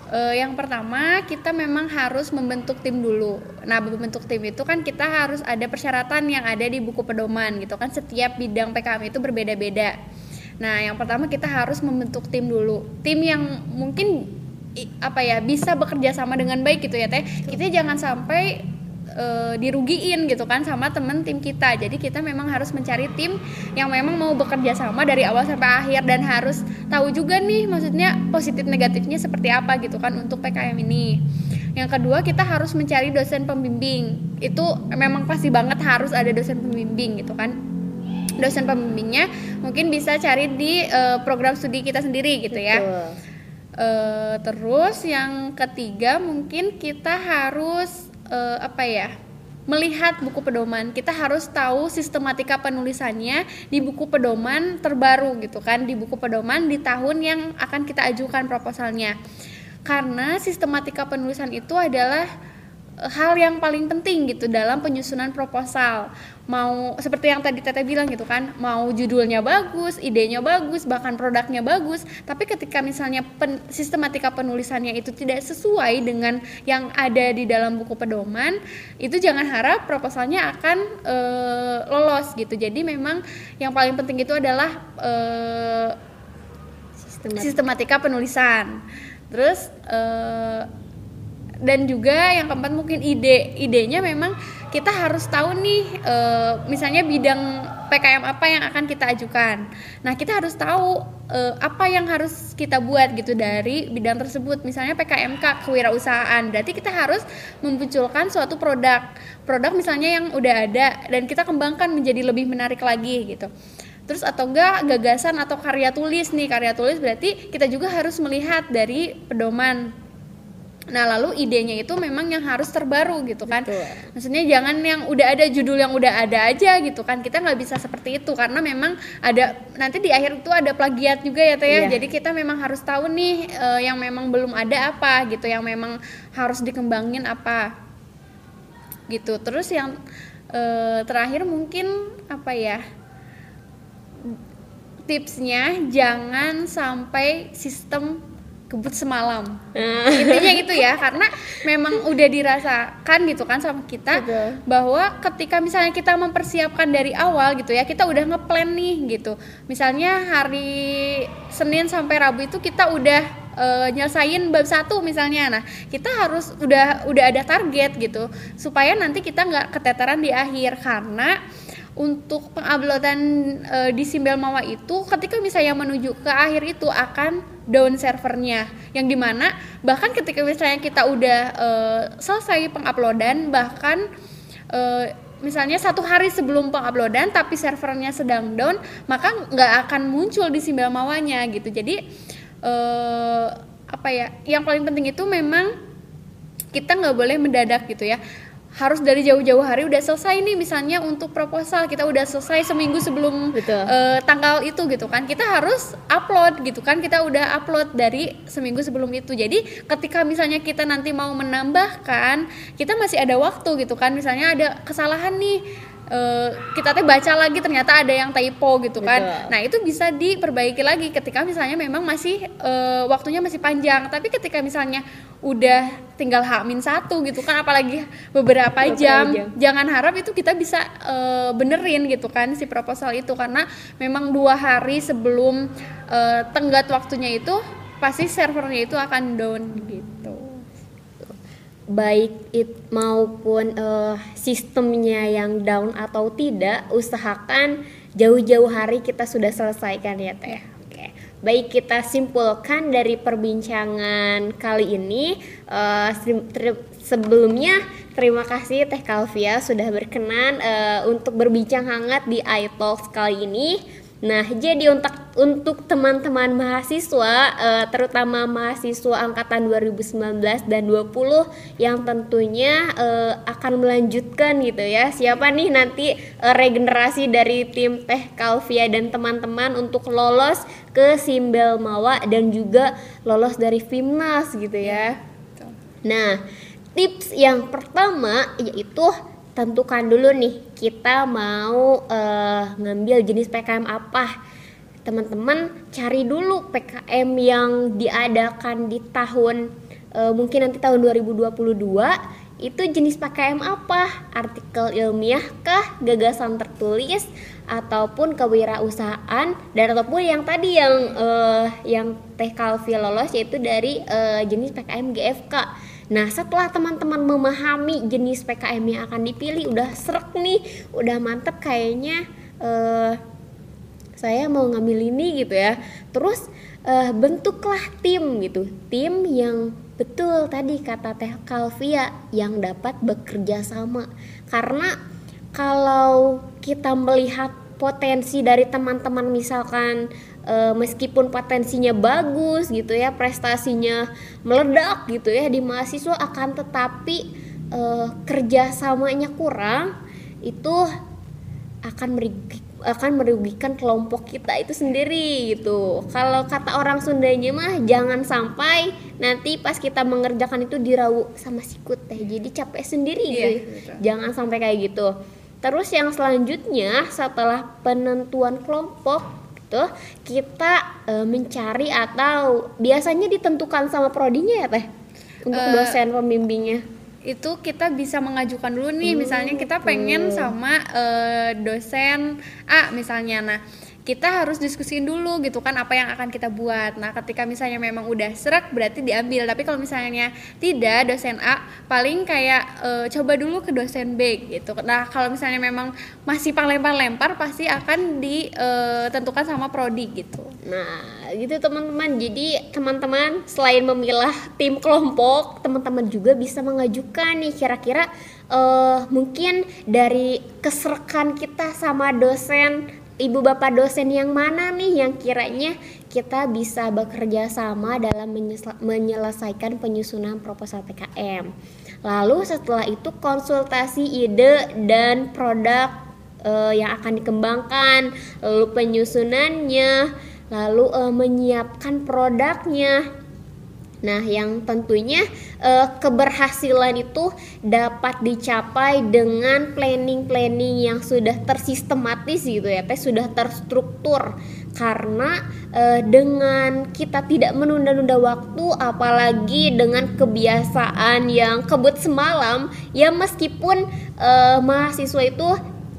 Uh, 0.06 0.30
yang 0.38 0.54
pertama 0.54 1.26
kita 1.26 1.50
memang 1.50 1.90
harus 1.90 2.30
membentuk 2.30 2.78
tim 2.78 3.02
dulu. 3.02 3.42
Nah, 3.66 3.82
membentuk 3.82 4.22
tim 4.30 4.38
itu 4.46 4.62
kan 4.62 4.86
kita 4.86 5.02
harus 5.02 5.42
ada 5.42 5.66
persyaratan 5.66 6.30
yang 6.30 6.46
ada 6.46 6.62
di 6.62 6.78
buku 6.78 7.02
pedoman 7.02 7.58
gitu 7.58 7.74
kan. 7.74 7.90
Setiap 7.90 8.38
bidang 8.38 8.70
PKM 8.70 9.02
itu 9.10 9.18
berbeda-beda. 9.18 9.98
Nah, 10.62 10.78
yang 10.78 10.94
pertama 10.94 11.26
kita 11.26 11.50
harus 11.50 11.82
membentuk 11.82 12.30
tim 12.30 12.46
dulu. 12.46 12.86
Tim 13.02 13.18
yang 13.18 13.42
mungkin 13.66 14.30
apa 15.00 15.24
ya 15.24 15.40
bisa 15.40 15.72
bekerja 15.72 16.12
sama 16.12 16.38
dengan 16.38 16.62
baik 16.62 16.86
gitu 16.86 16.96
ya 17.00 17.10
teh. 17.10 17.26
Kita 17.26 17.66
jangan 17.66 17.98
sampai 17.98 18.75
e, 19.16 19.26
dirugiin 19.56 20.28
gitu 20.28 20.44
kan 20.44 20.62
sama 20.62 20.92
temen 20.92 21.24
tim 21.24 21.40
kita. 21.40 21.74
Jadi 21.80 21.96
kita 21.96 22.20
memang 22.20 22.52
harus 22.52 22.70
mencari 22.76 23.08
tim 23.16 23.40
yang 23.72 23.88
memang 23.88 24.14
mau 24.20 24.36
bekerja 24.36 24.76
sama 24.76 25.08
dari 25.08 25.24
awal 25.24 25.48
sampai 25.48 25.66
akhir 25.82 26.02
dan 26.04 26.20
harus 26.22 26.60
tahu 26.92 27.10
juga 27.10 27.40
nih 27.40 27.64
maksudnya 27.64 28.20
positif 28.28 28.68
negatifnya 28.68 29.16
seperti 29.16 29.48
apa 29.48 29.80
gitu 29.80 29.96
kan 29.96 30.12
untuk 30.20 30.44
PKM 30.44 30.76
ini. 30.76 31.24
Yang 31.76 32.00
kedua 32.00 32.24
kita 32.24 32.40
harus 32.40 32.72
mencari 32.72 33.12
dosen 33.12 33.44
pembimbing. 33.44 34.36
Itu 34.40 34.64
memang 34.92 35.24
pasti 35.28 35.52
banget 35.52 35.80
harus 35.84 36.12
ada 36.12 36.28
dosen 36.32 36.60
pembimbing 36.60 37.20
gitu 37.20 37.32
kan. 37.36 37.52
Dosen 38.36 38.68
pembimbingnya 38.68 39.28
mungkin 39.64 39.88
bisa 39.88 40.20
cari 40.20 40.52
di 40.56 40.84
uh, 40.88 41.24
program 41.24 41.56
studi 41.56 41.84
kita 41.84 42.04
sendiri 42.04 42.44
gitu 42.44 42.56
ya. 42.60 42.80
Uh, 43.76 44.40
terus 44.40 45.04
yang 45.04 45.52
ketiga 45.52 46.16
mungkin 46.16 46.80
kita 46.80 47.12
harus 47.12 48.05
uh, 48.30 48.58
apa 48.62 48.84
ya 48.86 49.08
melihat 49.66 50.22
buku 50.22 50.40
pedoman. 50.40 50.94
Kita 50.94 51.10
harus 51.10 51.50
tahu 51.50 51.90
sistematika 51.90 52.62
penulisannya 52.62 53.44
di 53.68 53.78
buku 53.82 54.06
pedoman 54.06 54.78
terbaru 54.78 55.34
gitu 55.42 55.58
kan 55.58 55.84
di 55.84 55.98
buku 55.98 56.14
pedoman 56.16 56.70
di 56.70 56.78
tahun 56.78 57.16
yang 57.20 57.40
akan 57.58 57.82
kita 57.82 58.06
ajukan 58.14 58.46
proposalnya. 58.46 59.18
Karena 59.82 60.38
sistematika 60.42 61.06
penulisan 61.06 61.50
itu 61.54 61.74
adalah 61.78 62.26
hal 62.96 63.36
yang 63.36 63.60
paling 63.60 63.92
penting 63.92 64.24
gitu 64.32 64.48
dalam 64.48 64.80
penyusunan 64.80 65.28
proposal. 65.36 66.08
Mau 66.48 66.96
seperti 66.96 67.28
yang 67.28 67.44
tadi 67.44 67.60
Teteh 67.60 67.84
bilang 67.84 68.08
gitu 68.08 68.24
kan 68.24 68.56
mau 68.56 68.88
judulnya 68.88 69.42
bagus 69.42 69.98
idenya 70.00 70.38
bagus 70.40 70.86
bahkan 70.86 71.18
produknya 71.18 71.58
bagus 71.58 72.06
tapi 72.22 72.46
ketika 72.46 72.78
misalnya 72.80 73.26
pen, 73.36 73.58
sistematika 73.66 74.30
penulisannya 74.30 74.94
itu 74.94 75.10
tidak 75.10 75.42
sesuai 75.42 76.06
dengan 76.06 76.38
yang 76.62 76.88
ada 76.94 77.34
di 77.34 77.50
dalam 77.50 77.82
buku 77.82 77.98
pedoman 77.98 78.62
itu 79.02 79.18
jangan 79.18 79.44
harap 79.44 79.90
proposalnya 79.90 80.54
akan 80.56 80.78
e, 81.04 81.16
lolos 81.90 82.32
gitu. 82.38 82.54
Jadi 82.56 82.80
memang 82.80 83.20
yang 83.60 83.74
paling 83.76 83.98
penting 83.98 84.24
itu 84.24 84.32
adalah 84.32 84.70
e, 84.96 85.12
sistematika. 86.96 87.42
sistematika 87.44 87.96
penulisan. 88.00 88.80
Terus 89.28 89.68
e, 89.84 90.00
dan 91.56 91.88
juga 91.88 92.36
yang 92.36 92.52
keempat 92.52 92.72
mungkin 92.72 93.00
ide 93.00 93.56
idenya 93.56 94.04
memang 94.04 94.36
kita 94.68 94.92
harus 94.92 95.24
tahu 95.24 95.56
nih 95.56 95.88
e, 96.04 96.16
misalnya 96.68 97.00
bidang 97.00 97.40
PKM 97.88 98.24
apa 98.28 98.44
yang 98.50 98.62
akan 98.66 98.84
kita 98.84 99.08
ajukan. 99.16 99.64
Nah 100.04 100.12
kita 100.18 100.36
harus 100.36 100.52
tahu 100.52 101.00
e, 101.32 101.40
apa 101.62 101.88
yang 101.88 102.04
harus 102.10 102.52
kita 102.52 102.82
buat 102.82 103.16
gitu 103.16 103.32
dari 103.32 103.88
bidang 103.88 104.20
tersebut. 104.20 104.66
Misalnya 104.68 104.92
PKMK 104.98 105.64
kewirausahaan. 105.64 106.52
Berarti 106.52 106.76
kita 106.76 106.92
harus 106.92 107.24
memunculkan 107.64 108.28
suatu 108.28 108.60
produk. 108.60 109.06
Produk 109.48 109.72
misalnya 109.72 110.20
yang 110.20 110.34
udah 110.36 110.54
ada 110.68 111.08
dan 111.08 111.24
kita 111.24 111.48
kembangkan 111.48 111.88
menjadi 111.96 112.26
lebih 112.26 112.44
menarik 112.44 112.82
lagi 112.84 113.32
gitu. 113.32 113.48
Terus 114.04 114.22
atau 114.22 114.50
enggak 114.50 114.86
gagasan 114.86 115.40
atau 115.40 115.56
karya 115.56 115.88
tulis 115.94 116.36
nih. 116.36 116.52
Karya 116.52 116.76
tulis 116.76 117.00
berarti 117.00 117.48
kita 117.48 117.64
juga 117.70 117.88
harus 117.88 118.20
melihat 118.20 118.68
dari 118.68 119.16
pedoman 119.24 120.05
Nah, 120.86 121.02
lalu 121.18 121.42
idenya 121.42 121.82
itu 121.82 121.90
memang 121.98 122.30
yang 122.30 122.46
harus 122.46 122.70
terbaru 122.70 123.26
gitu 123.26 123.42
kan. 123.42 123.66
Betul. 123.66 123.82
Maksudnya 124.14 124.42
jangan 124.46 124.78
yang 124.78 125.10
udah 125.10 125.26
ada 125.34 125.44
judul 125.50 125.74
yang 125.82 125.90
udah 125.90 126.22
ada 126.22 126.46
aja 126.46 126.78
gitu 126.78 127.02
kan. 127.02 127.26
Kita 127.26 127.42
nggak 127.42 127.58
bisa 127.58 127.74
seperti 127.74 128.22
itu 128.22 128.30
karena 128.38 128.62
memang 128.62 128.94
ada 129.18 129.58
nanti 129.74 129.98
di 129.98 130.14
akhir 130.14 130.46
itu 130.46 130.50
ada 130.54 130.70
plagiat 130.78 131.26
juga 131.26 131.42
ya 131.42 131.58
Teh 131.58 131.66
ya. 131.66 131.78
Iya. 131.86 131.98
Jadi 131.98 132.06
kita 132.06 132.30
memang 132.30 132.62
harus 132.62 132.78
tahu 132.86 133.10
nih 133.10 133.50
uh, 133.58 133.80
yang 133.82 133.98
memang 133.98 134.30
belum 134.30 134.54
ada 134.54 134.94
apa 134.94 135.26
gitu, 135.26 135.50
yang 135.50 135.66
memang 135.66 135.98
harus 136.30 136.62
dikembangin 136.62 137.26
apa. 137.26 137.74
Gitu. 139.10 139.42
Terus 139.42 139.66
yang 139.74 139.98
uh, 140.54 141.02
terakhir 141.02 141.42
mungkin 141.42 142.14
apa 142.30 142.54
ya? 142.54 142.78
tipsnya 145.06 145.86
jangan 145.86 146.66
sampai 146.66 147.54
sistem 147.54 148.18
kebut 148.66 148.90
semalam. 148.90 149.46
Nah, 149.72 150.10
intinya 150.10 150.52
gitu 150.58 150.74
ya 150.74 150.98
karena 150.98 151.26
memang 151.62 152.10
udah 152.10 152.26
dirasakan 152.26 153.18
gitu 153.30 153.46
kan 153.46 153.62
sama 153.62 153.86
kita 153.86 154.26
Betul. 154.26 154.48
bahwa 154.66 155.22
ketika 155.22 155.62
misalnya 155.62 155.94
kita 155.94 156.18
mempersiapkan 156.18 156.90
dari 156.90 157.14
awal 157.14 157.54
gitu 157.54 157.70
ya 157.70 157.86
kita 157.86 158.02
udah 158.02 158.26
ngeplan 158.26 158.74
nih 158.74 159.18
gitu. 159.18 159.38
Misalnya 159.70 160.18
hari 160.34 161.22
Senin 161.54 161.86
sampai 161.86 162.18
Rabu 162.18 162.42
itu 162.42 162.58
kita 162.58 162.90
udah 162.90 163.22
eh, 163.54 163.88
nyelesain 163.94 164.50
bab 164.50 164.66
satu 164.66 164.98
misalnya. 164.98 165.58
Nah 165.58 165.62
kita 165.86 166.10
harus 166.26 166.50
udah 166.58 167.06
udah 167.06 167.24
ada 167.30 167.46
target 167.46 167.94
gitu 168.02 168.26
supaya 168.58 168.98
nanti 168.98 169.22
kita 169.22 169.46
nggak 169.46 169.78
keteteran 169.78 170.18
di 170.18 170.34
akhir. 170.34 170.82
Karena 170.82 171.38
untuk 171.96 172.52
penguploadan 172.52 173.18
eh, 173.64 173.90
di 173.96 174.04
Simbel 174.04 174.36
Mawa 174.36 174.60
itu 174.60 175.02
ketika 175.08 175.40
misalnya 175.40 175.72
menuju 175.72 176.12
ke 176.20 176.28
akhir 176.28 176.76
itu 176.76 176.88
akan 176.92 177.40
down 177.64 177.96
servernya. 177.96 178.68
Yang 178.92 179.06
di 179.08 179.16
mana 179.16 179.56
bahkan 179.80 180.12
ketika 180.12 180.44
misalnya 180.44 180.76
kita 180.76 181.08
udah 181.08 181.40
eh, 181.56 182.02
selesai 182.20 182.68
penguploadan 182.68 183.48
bahkan 183.48 184.12
eh, 184.68 185.16
misalnya 185.40 185.80
satu 185.80 186.04
hari 186.04 186.28
sebelum 186.28 186.68
penguploadan 186.68 187.32
tapi 187.32 187.56
servernya 187.56 188.12
sedang 188.12 188.52
down 188.52 188.76
maka 189.08 189.48
nggak 189.48 189.88
akan 189.88 190.12
muncul 190.12 190.52
di 190.52 190.60
Simbel 190.60 190.92
Mawanya 190.92 191.42
gitu. 191.48 191.72
Jadi 191.72 192.28
apa 193.86 194.08
ya 194.10 194.34
yang 194.42 194.66
paling 194.66 194.82
penting 194.82 195.14
itu 195.14 195.22
memang 195.22 195.78
kita 196.74 196.98
nggak 196.98 197.14
boleh 197.14 197.36
mendadak 197.38 197.86
gitu 197.86 198.10
ya 198.10 198.18
harus 198.76 199.00
dari 199.00 199.24
jauh-jauh 199.24 199.64
hari 199.64 199.88
udah 199.88 200.04
selesai 200.04 200.44
nih 200.44 200.52
misalnya 200.52 201.00
untuk 201.00 201.32
proposal 201.32 201.88
kita 201.88 202.04
udah 202.04 202.28
selesai 202.28 202.68
seminggu 202.68 203.00
sebelum 203.00 203.56
Betul. 203.56 203.88
eh, 203.88 204.20
tanggal 204.28 204.60
itu 204.60 204.84
gitu 204.84 205.08
kan. 205.08 205.24
Kita 205.24 205.48
harus 205.48 205.96
upload 206.12 206.60
gitu 206.60 206.84
kan 206.84 207.00
kita 207.00 207.24
udah 207.24 207.56
upload 207.56 207.96
dari 207.96 208.36
seminggu 208.44 208.84
sebelum 208.84 209.08
itu. 209.16 209.32
Jadi 209.32 209.88
ketika 209.88 210.28
misalnya 210.28 210.60
kita 210.60 210.84
nanti 210.84 211.16
mau 211.16 211.32
menambahkan 211.32 212.52
kita 212.76 213.00
masih 213.00 213.16
ada 213.16 213.40
waktu 213.40 213.88
gitu 213.88 213.96
kan. 213.96 214.12
Misalnya 214.12 214.52
ada 214.52 214.68
kesalahan 214.84 215.40
nih 215.40 215.64
eh, 216.10 216.48
kita 216.74 216.94
teh 216.94 217.04
baca 217.04 217.32
lagi 217.34 217.58
ternyata 217.58 218.02
ada 218.02 218.14
yang 218.14 218.30
typo 218.30 218.78
gitu 218.82 219.02
kan 219.02 219.20
Betul. 219.22 219.50
nah 219.50 219.58
itu 219.62 219.76
bisa 219.82 220.10
diperbaiki 220.14 220.82
lagi 220.82 221.08
ketika 221.10 221.42
misalnya 221.42 221.74
memang 221.74 222.02
masih 222.06 222.46
eh, 222.46 223.04
waktunya 223.10 223.42
masih 223.42 223.58
panjang 223.58 224.06
tapi 224.10 224.30
ketika 224.30 224.62
misalnya 224.62 225.02
udah 225.44 225.90
tinggal 226.16 226.40
hamin 226.40 226.80
satu 226.80 227.20
gitu 227.26 227.44
kan 227.44 227.60
apalagi 227.60 228.08
beberapa 228.32 228.72
Beberapa 228.72 228.96
jam, 228.96 229.36
jam. 229.36 229.48
jangan 229.58 229.86
harap 229.90 230.14
itu 230.16 230.32
kita 230.32 230.56
bisa 230.56 230.80
eh, 231.04 231.50
benerin 231.52 232.08
gitu 232.08 232.30
kan 232.32 232.54
si 232.56 232.64
proposal 232.64 233.12
itu 233.12 233.36
karena 233.36 233.68
memang 234.00 234.32
dua 234.32 234.56
hari 234.56 235.02
sebelum 235.02 235.68
eh, 236.08 236.42
tenggat 236.56 236.88
waktunya 236.88 237.36
itu 237.36 237.52
pasti 237.96 238.28
servernya 238.28 238.80
itu 238.86 238.96
akan 238.96 239.22
down 239.36 239.62
gitu 239.88 240.35
baik 241.86 242.50
it 242.50 242.70
maupun 242.90 243.78
eh, 243.78 244.14
sistemnya 244.34 245.30
yang 245.30 245.62
down 245.62 245.94
atau 245.94 246.34
tidak, 246.34 246.90
usahakan 246.90 247.86
jauh-jauh 248.18 248.66
hari 248.66 249.00
kita 249.00 249.22
sudah 249.22 249.54
selesaikan 249.54 250.18
ya 250.18 250.34
teh. 250.34 250.58
Oke, 250.86 251.14
baik 251.46 251.70
kita 251.70 252.02
simpulkan 252.02 252.90
dari 252.90 253.14
perbincangan 253.14 254.58
kali 254.58 254.98
ini. 254.98 255.38
ter- 256.50 256.82
sebelumnya 257.06 257.78
terima 258.18 258.42
kasih 258.42 258.90
Teh 258.90 259.02
Kalvia 259.06 259.62
sudah 259.62 259.86
berkenan 259.94 260.58
eh, 260.58 261.00
untuk 261.06 261.38
berbincang 261.38 261.86
hangat 261.86 262.26
di 262.26 262.42
iTalks 262.42 263.06
kali 263.14 263.46
ini. 263.46 263.78
Nah, 264.26 264.42
jadi 264.42 264.90
untuk 264.90 265.14
untuk 265.38 265.86
teman-teman 265.86 266.50
mahasiswa, 266.56 267.34
eh, 267.54 267.84
terutama 267.94 268.48
mahasiswa 268.50 269.22
angkatan 269.22 269.70
2019 269.70 270.66
dan 270.66 270.82
20 270.88 271.46
yang 271.78 272.02
tentunya 272.02 272.90
eh, 272.96 273.32
akan 273.46 273.78
melanjutkan 273.78 274.58
gitu 274.66 274.82
ya. 274.82 275.14
Siapa 275.14 275.54
nih 275.54 275.68
nanti 275.70 276.18
eh, 276.18 276.54
regenerasi 276.58 277.30
dari 277.30 277.70
tim 277.70 278.02
Teh 278.02 278.34
Kalvia 278.34 278.90
dan 278.90 279.14
teman-teman 279.14 279.78
untuk 279.78 280.10
lolos 280.10 280.66
ke 280.90 281.14
Simbel 281.22 281.78
Mawa 281.78 282.18
dan 282.26 282.50
juga 282.50 282.98
lolos 283.22 283.54
dari 283.54 283.78
Fimnas 283.78 284.58
gitu 284.58 284.74
ya. 284.74 285.22
Nah, 286.02 286.42
tips 286.98 287.30
yang 287.36 287.70
pertama 287.70 288.56
yaitu 288.58 289.06
tentukan 289.56 290.04
dulu 290.04 290.36
nih 290.36 290.60
kita 290.76 291.24
mau 291.24 292.04
eh, 292.12 292.64
ngambil 292.76 293.24
jenis 293.24 293.48
PKM 293.48 293.88
apa. 293.88 294.44
Teman-teman 295.00 295.72
cari 295.88 296.28
dulu 296.28 296.68
PKM 296.68 297.28
yang 297.40 297.70
diadakan 297.96 298.92
di 298.92 299.00
tahun 299.00 299.72
eh, 300.12 300.32
mungkin 300.36 300.68
nanti 300.68 300.76
tahun 300.76 301.00
2022 301.00 301.72
itu 302.56 302.82
jenis 302.88 303.16
PKM 303.20 303.60
apa? 303.64 304.28
Artikel 304.32 304.92
ilmiah 304.92 305.44
kah, 305.60 306.00
gagasan 306.04 306.56
tertulis 306.60 307.24
ataupun 307.68 308.32
kewirausahaan 308.32 309.56
dan 309.56 309.86
ataupun 309.92 310.20
yang 310.20 310.44
tadi 310.44 310.76
yang 310.76 310.94
eh, 311.16 311.66
yang 311.96 312.06
Teh 312.36 312.52
Kalvi 312.52 312.92
lolos 312.96 313.32
yaitu 313.32 313.56
dari 313.56 314.04
eh, 314.04 314.44
jenis 314.44 314.76
PKM 314.76 315.16
GFK. 315.16 315.54
Nah, 316.06 316.30
setelah 316.30 316.70
teman-teman 316.70 317.18
memahami 317.18 318.06
jenis 318.06 318.46
PKM 318.46 318.84
yang 318.86 319.02
akan 319.10 319.26
dipilih, 319.26 319.74
udah 319.74 319.90
serak 319.98 320.30
nih, 320.38 320.62
udah 320.94 321.18
mantep 321.18 321.58
kayaknya 321.58 322.30
eh, 322.62 323.18
saya 324.14 324.46
mau 324.46 324.70
ngambil 324.70 325.10
ini 325.10 325.42
gitu 325.42 325.54
ya. 325.58 325.74
Terus 326.14 326.46
eh, 326.86 327.10
bentuklah 327.10 327.82
tim 328.06 328.38
gitu, 328.38 328.70
tim 328.86 329.26
yang 329.26 329.74
betul 329.98 330.46
tadi 330.46 330.78
kata 330.78 331.16
Teh 331.18 331.34
Kalvia 331.42 332.14
yang 332.30 332.62
dapat 332.62 333.02
bekerja 333.02 333.66
sama. 333.66 334.06
Karena 334.46 334.94
kalau 335.50 336.38
kita 336.62 336.94
melihat 336.94 337.50
potensi 337.76 338.40
dari 338.40 338.64
teman-teman 338.64 339.28
misalkan 339.28 340.08
eh, 340.46 340.72
meskipun 340.72 341.28
potensinya 341.28 341.90
bagus 341.92 342.70
gitu 342.70 342.94
ya 342.94 343.10
prestasinya 343.12 344.08
meledak 344.40 345.10
gitu 345.10 345.28
ya 345.28 345.50
di 345.50 345.58
mahasiswa 345.60 346.14
akan 346.14 346.54
tetapi 346.54 347.16
eh, 347.68 348.08
kerjasamanya 348.24 349.34
kurang 349.34 349.98
itu 350.40 350.74
akan 351.82 352.08
merugi- 352.14 352.64
akan 352.86 353.18
merugikan 353.18 353.74
kelompok 353.74 354.28
kita 354.28 354.62
itu 354.62 354.70
sendiri 354.70 355.56
gitu. 355.56 356.06
Kalau 356.12 356.46
kata 356.46 356.78
orang 356.78 357.02
Sundanya 357.02 357.50
mah 357.50 357.82
jangan 357.82 358.22
sampai 358.22 358.92
nanti 359.18 359.58
pas 359.58 359.74
kita 359.74 360.06
mengerjakan 360.06 360.70
itu 360.70 360.78
dirau 360.78 361.32
sama 361.34 361.64
sikut 361.64 361.98
teh. 362.06 362.20
Jadi 362.20 362.52
capek 362.52 362.84
sendiri 362.84 363.24
Iya, 363.26 363.32
gitu. 363.32 363.70
betul. 363.72 363.94
Jangan 364.04 364.30
sampai 364.30 364.56
kayak 364.60 364.78
gitu. 364.92 365.08
Terus 365.58 365.88
yang 365.90 366.12
selanjutnya 366.12 367.10
setelah 367.10 367.74
penentuan 367.80 368.60
kelompok 368.62 369.24
gitu, 369.66 369.82
kita 370.24 370.72
eh, 371.04 371.26
mencari 371.26 371.90
atau 371.90 372.70
biasanya 372.78 373.26
ditentukan 373.26 373.90
sama 373.90 374.08
prodinya 374.08 374.62
ya 374.62 374.68
teh? 374.70 374.86
Untuk 375.42 375.58
Eh, 375.58 375.72
dosen 375.74 376.10
pembimbingnya. 376.10 376.80
itu 377.26 377.58
kita 377.58 377.90
bisa 377.90 378.22
mengajukan 378.22 378.70
dulu 378.70 378.94
nih. 378.94 379.18
Misalnya 379.18 379.58
kita 379.58 379.82
pengen 379.82 380.30
sama 380.30 380.78
eh, 380.94 381.58
dosen 381.58 382.38
A 382.70 382.94
misalnya. 382.94 383.42
Nah 383.42 383.58
kita 384.06 384.46
harus 384.46 384.62
diskusiin 384.62 385.02
dulu 385.02 385.42
gitu 385.42 385.58
kan 385.58 385.74
apa 385.74 385.98
yang 385.98 386.08
akan 386.14 386.30
kita 386.30 386.46
buat. 386.46 386.94
Nah 386.94 387.10
ketika 387.10 387.42
misalnya 387.42 387.82
memang 387.82 388.06
udah 388.06 388.30
serak 388.38 388.70
berarti 388.70 389.02
diambil. 389.02 389.50
Tapi 389.50 389.66
kalau 389.66 389.82
misalnya 389.82 390.30
tidak 390.62 391.10
dosen 391.10 391.42
A 391.42 391.66
paling 391.90 392.22
kayak 392.22 392.62
eh, 392.86 393.06
coba 393.10 393.34
dulu 393.34 393.66
ke 393.66 393.74
dosen 393.74 394.14
B 394.14 394.46
gitu. 394.46 394.78
Nah 394.86 395.10
kalau 395.10 395.34
misalnya 395.34 395.58
memang 395.58 395.90
masih 396.22 396.54
lempar-lempar 396.54 397.34
pasti 397.34 397.66
akan 397.66 398.22
ditentukan 398.22 399.44
sama 399.46 399.66
prodi 399.74 400.06
gitu. 400.14 400.46
Nah, 400.66 401.30
gitu 401.30 401.62
teman-teman. 401.62 402.18
Jadi 402.18 402.74
teman-teman 402.74 403.46
selain 403.46 403.86
memilah 403.86 404.34
tim 404.58 404.82
kelompok, 404.82 405.62
teman-teman 405.62 406.10
juga 406.10 406.34
bisa 406.34 406.58
mengajukan 406.58 407.38
nih. 407.38 407.54
Kira-kira 407.54 408.10
eh, 408.50 408.98
mungkin 409.14 409.62
dari 409.86 410.42
keserekan 410.58 411.38
kita 411.38 411.70
sama 411.70 412.10
dosen, 412.10 412.90
ibu 413.16 413.40
bapak 413.40 413.72
dosen 413.72 414.12
yang 414.12 414.32
mana 414.32 414.68
nih 414.76 415.00
yang 415.00 415.16
kiranya 415.16 415.76
kita 416.12 416.44
bisa 416.48 416.92
bekerja 416.92 417.48
sama 417.48 417.96
dalam 417.96 418.32
menyelesaikan 418.80 419.80
penyusunan 419.80 420.40
proposal 420.40 420.84
PKM. 420.84 421.48
Lalu 422.04 422.38
setelah 422.44 422.84
itu 422.84 423.08
konsultasi 423.20 424.04
ide 424.24 424.68
dan 424.84 425.32
produk 425.32 425.92
eh, 426.44 426.80
yang 426.80 426.96
akan 427.00 427.20
dikembangkan, 427.20 428.00
lalu 428.44 428.64
penyusunannya, 428.72 429.92
lalu 430.52 430.84
eh, 430.92 431.12
menyiapkan 431.12 432.04
produknya. 432.04 433.24
Nah, 434.04 434.20
yang 434.20 434.64
tentunya 434.68 435.24
eh, 435.60 435.86
keberhasilan 436.00 437.00
itu 437.00 437.32
dapat 437.64 438.20
dicapai 438.20 439.00
dengan 439.08 439.72
planning-planning 439.72 440.76
yang 440.84 440.98
sudah 441.00 441.40
tersistematis 441.48 442.44
gitu 442.44 442.68
ya, 442.68 442.84
teh 442.84 442.98
sudah 442.98 443.32
terstruktur. 443.32 444.36
karena 444.76 445.40
uh, 445.72 446.00
dengan 446.04 446.92
kita 446.92 447.24
tidak 447.24 447.56
menunda-nunda 447.56 448.20
waktu 448.20 448.64
apalagi 448.76 449.72
dengan 449.72 450.14
kebiasaan 450.20 451.32
yang 451.32 451.64
kebut 451.64 451.96
semalam 451.96 452.68
ya 452.92 453.08
meskipun 453.08 453.88
uh, 454.20 454.60
mahasiswa 454.60 455.22
itu 455.24 455.48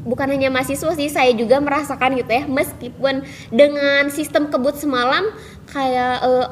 bukan 0.08 0.30
hanya 0.32 0.48
mahasiswa 0.48 0.94
sih 0.96 1.10
saya 1.12 1.36
juga 1.36 1.60
merasakan 1.60 2.16
gitu 2.22 2.32
ya 2.32 2.46
meskipun 2.48 3.28
dengan 3.52 4.08
sistem 4.08 4.48
kebut 4.48 4.80
semalam 4.80 5.28
kayak 5.74 6.24
uh, 6.24 6.48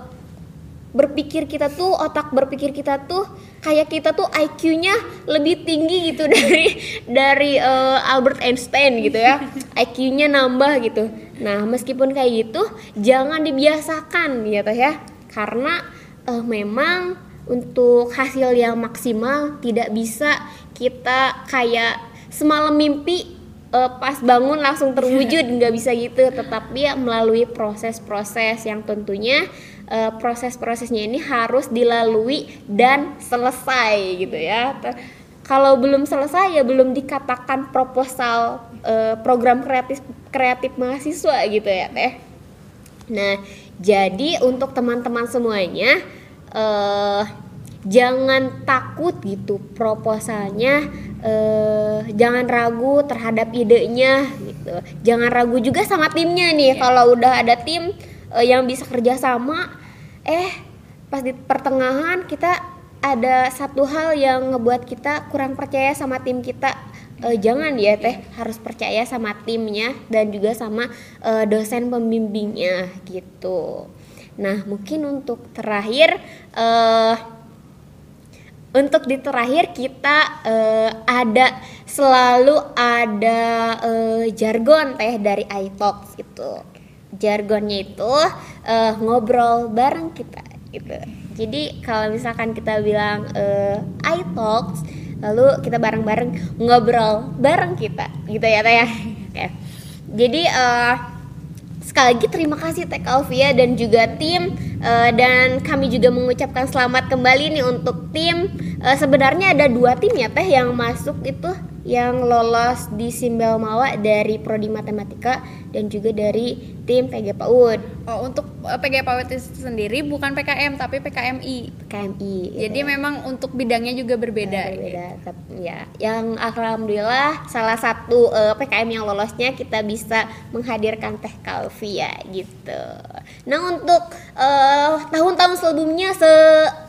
berpikir 0.95 1.43
kita 1.43 1.67
tuh 1.67 1.91
otak 1.91 2.31
berpikir 2.31 2.71
kita 2.71 3.03
tuh 3.03 3.27
kayak 3.59 3.91
kita 3.91 4.15
tuh 4.15 4.31
IQ-nya 4.31 4.95
lebih 5.27 5.67
tinggi 5.67 6.15
gitu 6.15 6.23
dari 6.35 6.79
dari 7.03 7.59
uh, 7.59 7.99
Albert 8.15 8.39
Einstein 8.39 9.03
gitu 9.03 9.19
ya. 9.19 9.43
IQ-nya 9.83 10.31
nambah 10.31 10.73
gitu. 10.87 11.11
Nah 11.43 11.67
meskipun 11.67 12.15
kayak 12.15 12.31
gitu 12.47 12.63
jangan 12.95 13.43
dibiasakan 13.43 14.47
gitu 14.47 14.71
ya. 14.71 15.03
Karena 15.27 15.83
uh, 16.31 16.39
memang 16.39 17.19
untuk 17.45 18.15
hasil 18.15 18.55
yang 18.55 18.79
maksimal 18.79 19.59
tidak 19.59 19.91
bisa 19.91 20.47
kita 20.73 21.45
kayak 21.51 21.99
semalam 22.31 22.73
mimpi 22.73 23.35
uh, 23.75 23.99
pas 23.99 24.23
bangun 24.23 24.63
langsung 24.63 24.95
terwujud. 24.95 25.43
Nggak 25.59 25.73
bisa 25.75 25.91
gitu. 25.91 26.23
Tetapi 26.31 26.79
ya 26.87 26.93
melalui 26.95 27.43
proses-proses 27.43 28.63
yang 28.63 28.79
tentunya 28.87 29.43
uh, 29.89 30.11
proses-prosesnya 30.17 31.05
ini 31.05 31.19
harus 31.21 31.69
dilalui 31.69 32.49
dan 32.69 33.17
selesai 33.21 34.19
gitu 34.21 34.37
ya. 34.37 34.77
Kalau 35.45 35.77
belum 35.77 36.09
selesai 36.09 36.57
ya 36.57 36.65
belum 36.65 36.97
dikatakan 36.97 37.69
proposal 37.69 38.65
uh, 38.81 39.15
program 39.21 39.61
kreatif 39.61 40.01
kreatif 40.33 40.73
mahasiswa 40.75 41.45
gitu 41.49 41.69
ya 41.69 41.87
teh. 41.93 42.13
Nah 43.13 43.41
jadi 43.77 44.41
untuk 44.41 44.71
teman-teman 44.71 45.27
semuanya 45.27 46.01
uh, 46.55 47.27
jangan 47.85 48.65
takut 48.65 49.13
gitu 49.21 49.61
proposalnya 49.77 50.89
uh, 51.21 52.01
jangan 52.17 52.49
ragu 52.49 53.05
terhadap 53.05 53.53
idenya 53.53 54.25
gitu 54.41 54.73
jangan 55.05 55.29
ragu 55.29 55.61
juga 55.61 55.85
sama 55.85 56.09
timnya 56.09 56.49
nih 56.49 56.73
yeah. 56.73 56.81
kalau 56.81 57.13
udah 57.13 57.45
ada 57.45 57.53
tim 57.61 57.93
uh, 58.35 58.43
yang 58.43 58.67
bisa 58.67 58.83
kerjasama 58.83 59.71
eh 60.27 60.51
pas 61.07 61.23
di 61.23 61.31
pertengahan 61.31 62.27
kita 62.27 62.75
ada 62.99 63.47
satu 63.53 63.85
hal 63.85 64.17
yang 64.17 64.51
ngebuat 64.51 64.89
kita 64.89 65.29
kurang 65.29 65.53
percaya 65.53 65.93
sama 65.93 66.19
tim 66.25 66.41
kita. 66.41 66.73
Uh, 67.23 67.37
jangan 67.39 67.79
ya 67.79 67.95
teh 67.95 68.19
harus 68.35 68.59
percaya 68.59 69.07
sama 69.07 69.39
timnya 69.47 69.95
dan 70.11 70.35
juga 70.35 70.51
sama 70.51 70.91
uh, 71.23 71.47
dosen 71.47 71.87
pembimbingnya 71.87 72.91
gitu. 73.07 73.87
Nah 74.35 74.67
mungkin 74.67 75.07
untuk 75.07 75.47
terakhir 75.55 76.19
uh, 76.59 77.15
untuk 78.75 79.07
di 79.07 79.15
terakhir 79.15 79.71
kita 79.71 80.17
uh, 80.43 80.91
ada 81.07 81.55
selalu 81.87 82.59
ada 82.75 83.43
uh, 83.79 84.25
jargon 84.35 84.99
teh 84.99 85.15
dari 85.15 85.47
iTalks 85.47 86.19
itu 86.19 86.74
jargonnya 87.19 87.83
itu 87.83 88.13
uh, 88.65 88.93
ngobrol 88.99 89.69
bareng 89.71 90.11
kita 90.15 90.43
gitu. 90.71 90.95
Jadi 91.35 91.83
kalau 91.83 92.15
misalkan 92.15 92.55
kita 92.55 92.79
bilang 92.79 93.27
uh, 93.35 93.79
I 94.03 94.23
talks 94.35 94.83
lalu 95.23 95.63
kita 95.63 95.79
bareng-bareng 95.79 96.59
ngobrol 96.59 97.31
bareng 97.39 97.79
kita 97.79 98.11
gitu 98.27 98.45
ya 98.45 98.61
Teh 98.63 98.75
ya. 98.75 98.87
Okay. 99.31 99.49
Jadi 100.15 100.41
uh, 100.47 100.95
sekali 101.83 102.15
lagi 102.15 102.27
terima 102.27 102.57
kasih 102.59 102.87
Teh 102.87 103.03
Alvia 103.03 103.51
dan 103.51 103.75
juga 103.75 104.07
tim 104.15 104.55
uh, 104.79 105.09
dan 105.15 105.59
kami 105.63 105.91
juga 105.91 106.11
mengucapkan 106.11 106.67
selamat 106.67 107.11
kembali 107.11 107.51
nih 107.55 107.65
untuk 107.67 108.11
tim 108.11 108.51
uh, 108.83 108.95
sebenarnya 108.95 109.55
ada 109.55 109.67
dua 109.71 109.95
tim 109.99 110.11
ya 110.15 110.31
Teh 110.31 110.47
yang 110.47 110.71
masuk 110.75 111.19
itu 111.23 111.51
yang 111.85 112.25
lolos 112.25 112.89
di 112.97 113.13
Simbel 113.13 113.61
Mawa 113.61 113.93
dari 114.01 114.41
prodi 114.41 114.73
matematika 114.73 115.45
dan 115.69 115.85
juga 115.85 116.09
dari 116.09 116.57
tim 116.89 117.05
PG 117.09 117.37
PAUD. 117.37 118.09
Oh, 118.09 118.25
untuk 118.25 118.45
eh, 118.65 118.77
PG 118.81 119.05
PAUD 119.05 119.29
itu 119.29 119.61
sendiri 119.61 120.01
bukan 120.01 120.33
PKM 120.33 120.81
tapi 120.81 120.97
PKMI. 120.97 121.85
PKMI. 121.85 122.35
Jadi 122.57 122.79
ya. 122.81 122.85
memang 122.89 123.29
untuk 123.29 123.53
bidangnya 123.53 123.93
juga 123.93 124.17
berbeda. 124.17 124.61
Berbeda. 124.73 125.05
Gitu. 125.21 125.61
Ya, 125.61 125.85
yang 126.01 126.41
alhamdulillah 126.41 127.45
salah 127.49 127.77
satu 127.77 128.33
uh, 128.33 128.53
eh, 128.53 128.65
PKM 128.65 128.89
yang 128.89 129.03
lolosnya 129.05 129.53
kita 129.53 129.85
bisa 129.85 130.25
menghadirkan 130.49 131.21
Teh 131.21 131.33
Kalvia 131.45 132.17
gitu. 132.33 132.83
Nah, 133.45 133.59
untuk 133.61 134.09
tahun 135.13 135.35
tahun-tahun 135.35 135.59
sebelumnya 135.59 136.15
se 136.15 136.31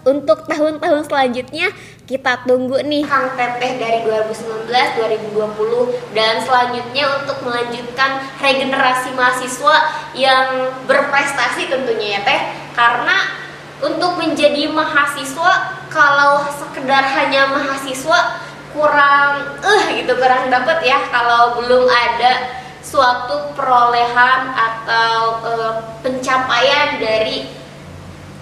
untuk 0.06 0.46
tahun-tahun 0.46 1.10
selanjutnya 1.10 1.68
kita 2.06 2.46
tunggu 2.46 2.78
nih. 2.86 3.02
Kang 3.02 3.34
Teteh 3.34 3.82
dari 3.82 4.06
2019 4.06 4.70
2020 4.70 6.14
dan 6.14 6.38
selanjutnya 6.38 7.04
untuk 7.18 7.42
melanjutkan 7.42 8.22
regenerasi 8.38 9.10
mahasiswa 9.18 9.76
yang 10.14 10.70
berprestasi 10.86 11.66
tentunya 11.66 12.16
ya 12.16 12.20
Teh. 12.22 12.40
Karena 12.78 13.26
untuk 13.82 14.22
menjadi 14.22 14.70
mahasiswa 14.70 15.82
kalau 15.90 16.46
sekedar 16.54 17.02
hanya 17.02 17.50
mahasiswa 17.50 18.40
kurang 18.70 19.58
eh 19.60 19.68
uh, 19.68 19.84
gitu 19.98 20.12
kurang 20.16 20.48
dapet 20.52 20.84
ya 20.84 21.00
kalau 21.08 21.58
belum 21.60 21.88
ada 21.88 22.54
suatu 22.84 23.50
perolehan 23.58 24.52
atau 24.52 25.42
uh, 25.42 25.74
pencapaian 26.04 27.02
dari 27.02 27.65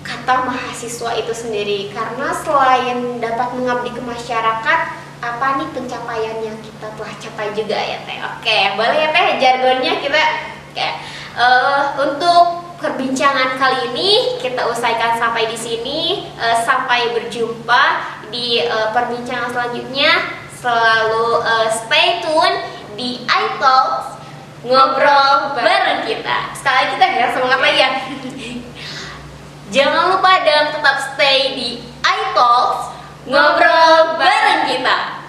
kata 0.05 0.45
mahasiswa 0.45 1.11
itu 1.17 1.33
sendiri. 1.33 1.91
Karena 1.91 2.31
selain 2.37 3.19
dapat 3.19 3.57
mengabdi 3.57 3.91
ke 3.97 4.03
masyarakat 4.05 4.79
apa 5.25 5.47
nih 5.57 5.69
pencapaian 5.73 6.37
yang 6.45 6.59
kita 6.61 6.93
telah 7.01 7.15
capai 7.17 7.49
juga 7.57 7.81
ya 7.81 7.99
teh? 8.05 8.19
Oke 8.37 8.59
boleh 8.77 8.99
ya 9.01 9.09
teh? 9.11 9.27
Jargonnya 9.41 9.93
kita 10.05 10.23
oke. 10.71 10.89
Uh, 11.35 11.85
untuk 11.99 12.43
perbincangan 12.79 13.59
kali 13.59 13.91
ini 13.91 14.39
kita 14.39 14.69
usaikan 14.69 15.17
sampai 15.17 15.49
di 15.49 15.57
sini. 15.57 16.29
Uh, 16.37 16.61
sampai 16.63 17.17
berjumpa 17.17 17.85
di 18.29 18.63
uh, 18.69 18.93
perbincangan 18.93 19.51
selanjutnya. 19.51 20.13
Selalu 20.61 21.45
uh, 21.45 21.69
stay 21.73 22.21
tune 22.25 22.57
di 22.95 23.25
iTalks 23.25 24.21
ngobrol 24.65 25.57
bareng 25.57 26.09
kita. 26.09 26.53
Sekali 26.57 26.77
lagi 26.77 26.91
kita 26.97 27.07
ya 27.09 27.27
semangat 27.37 27.61
lagi 27.61 27.79
ya 27.85 27.91
Jangan 29.75 30.15
lupa 30.15 30.39
dan 30.47 30.71
tetap 30.71 31.03
stay 31.03 31.59
di 31.59 31.83
iTalks 32.07 32.95
Ngobrol 33.27 34.15
bareng 34.23 34.71
kita. 34.71 35.24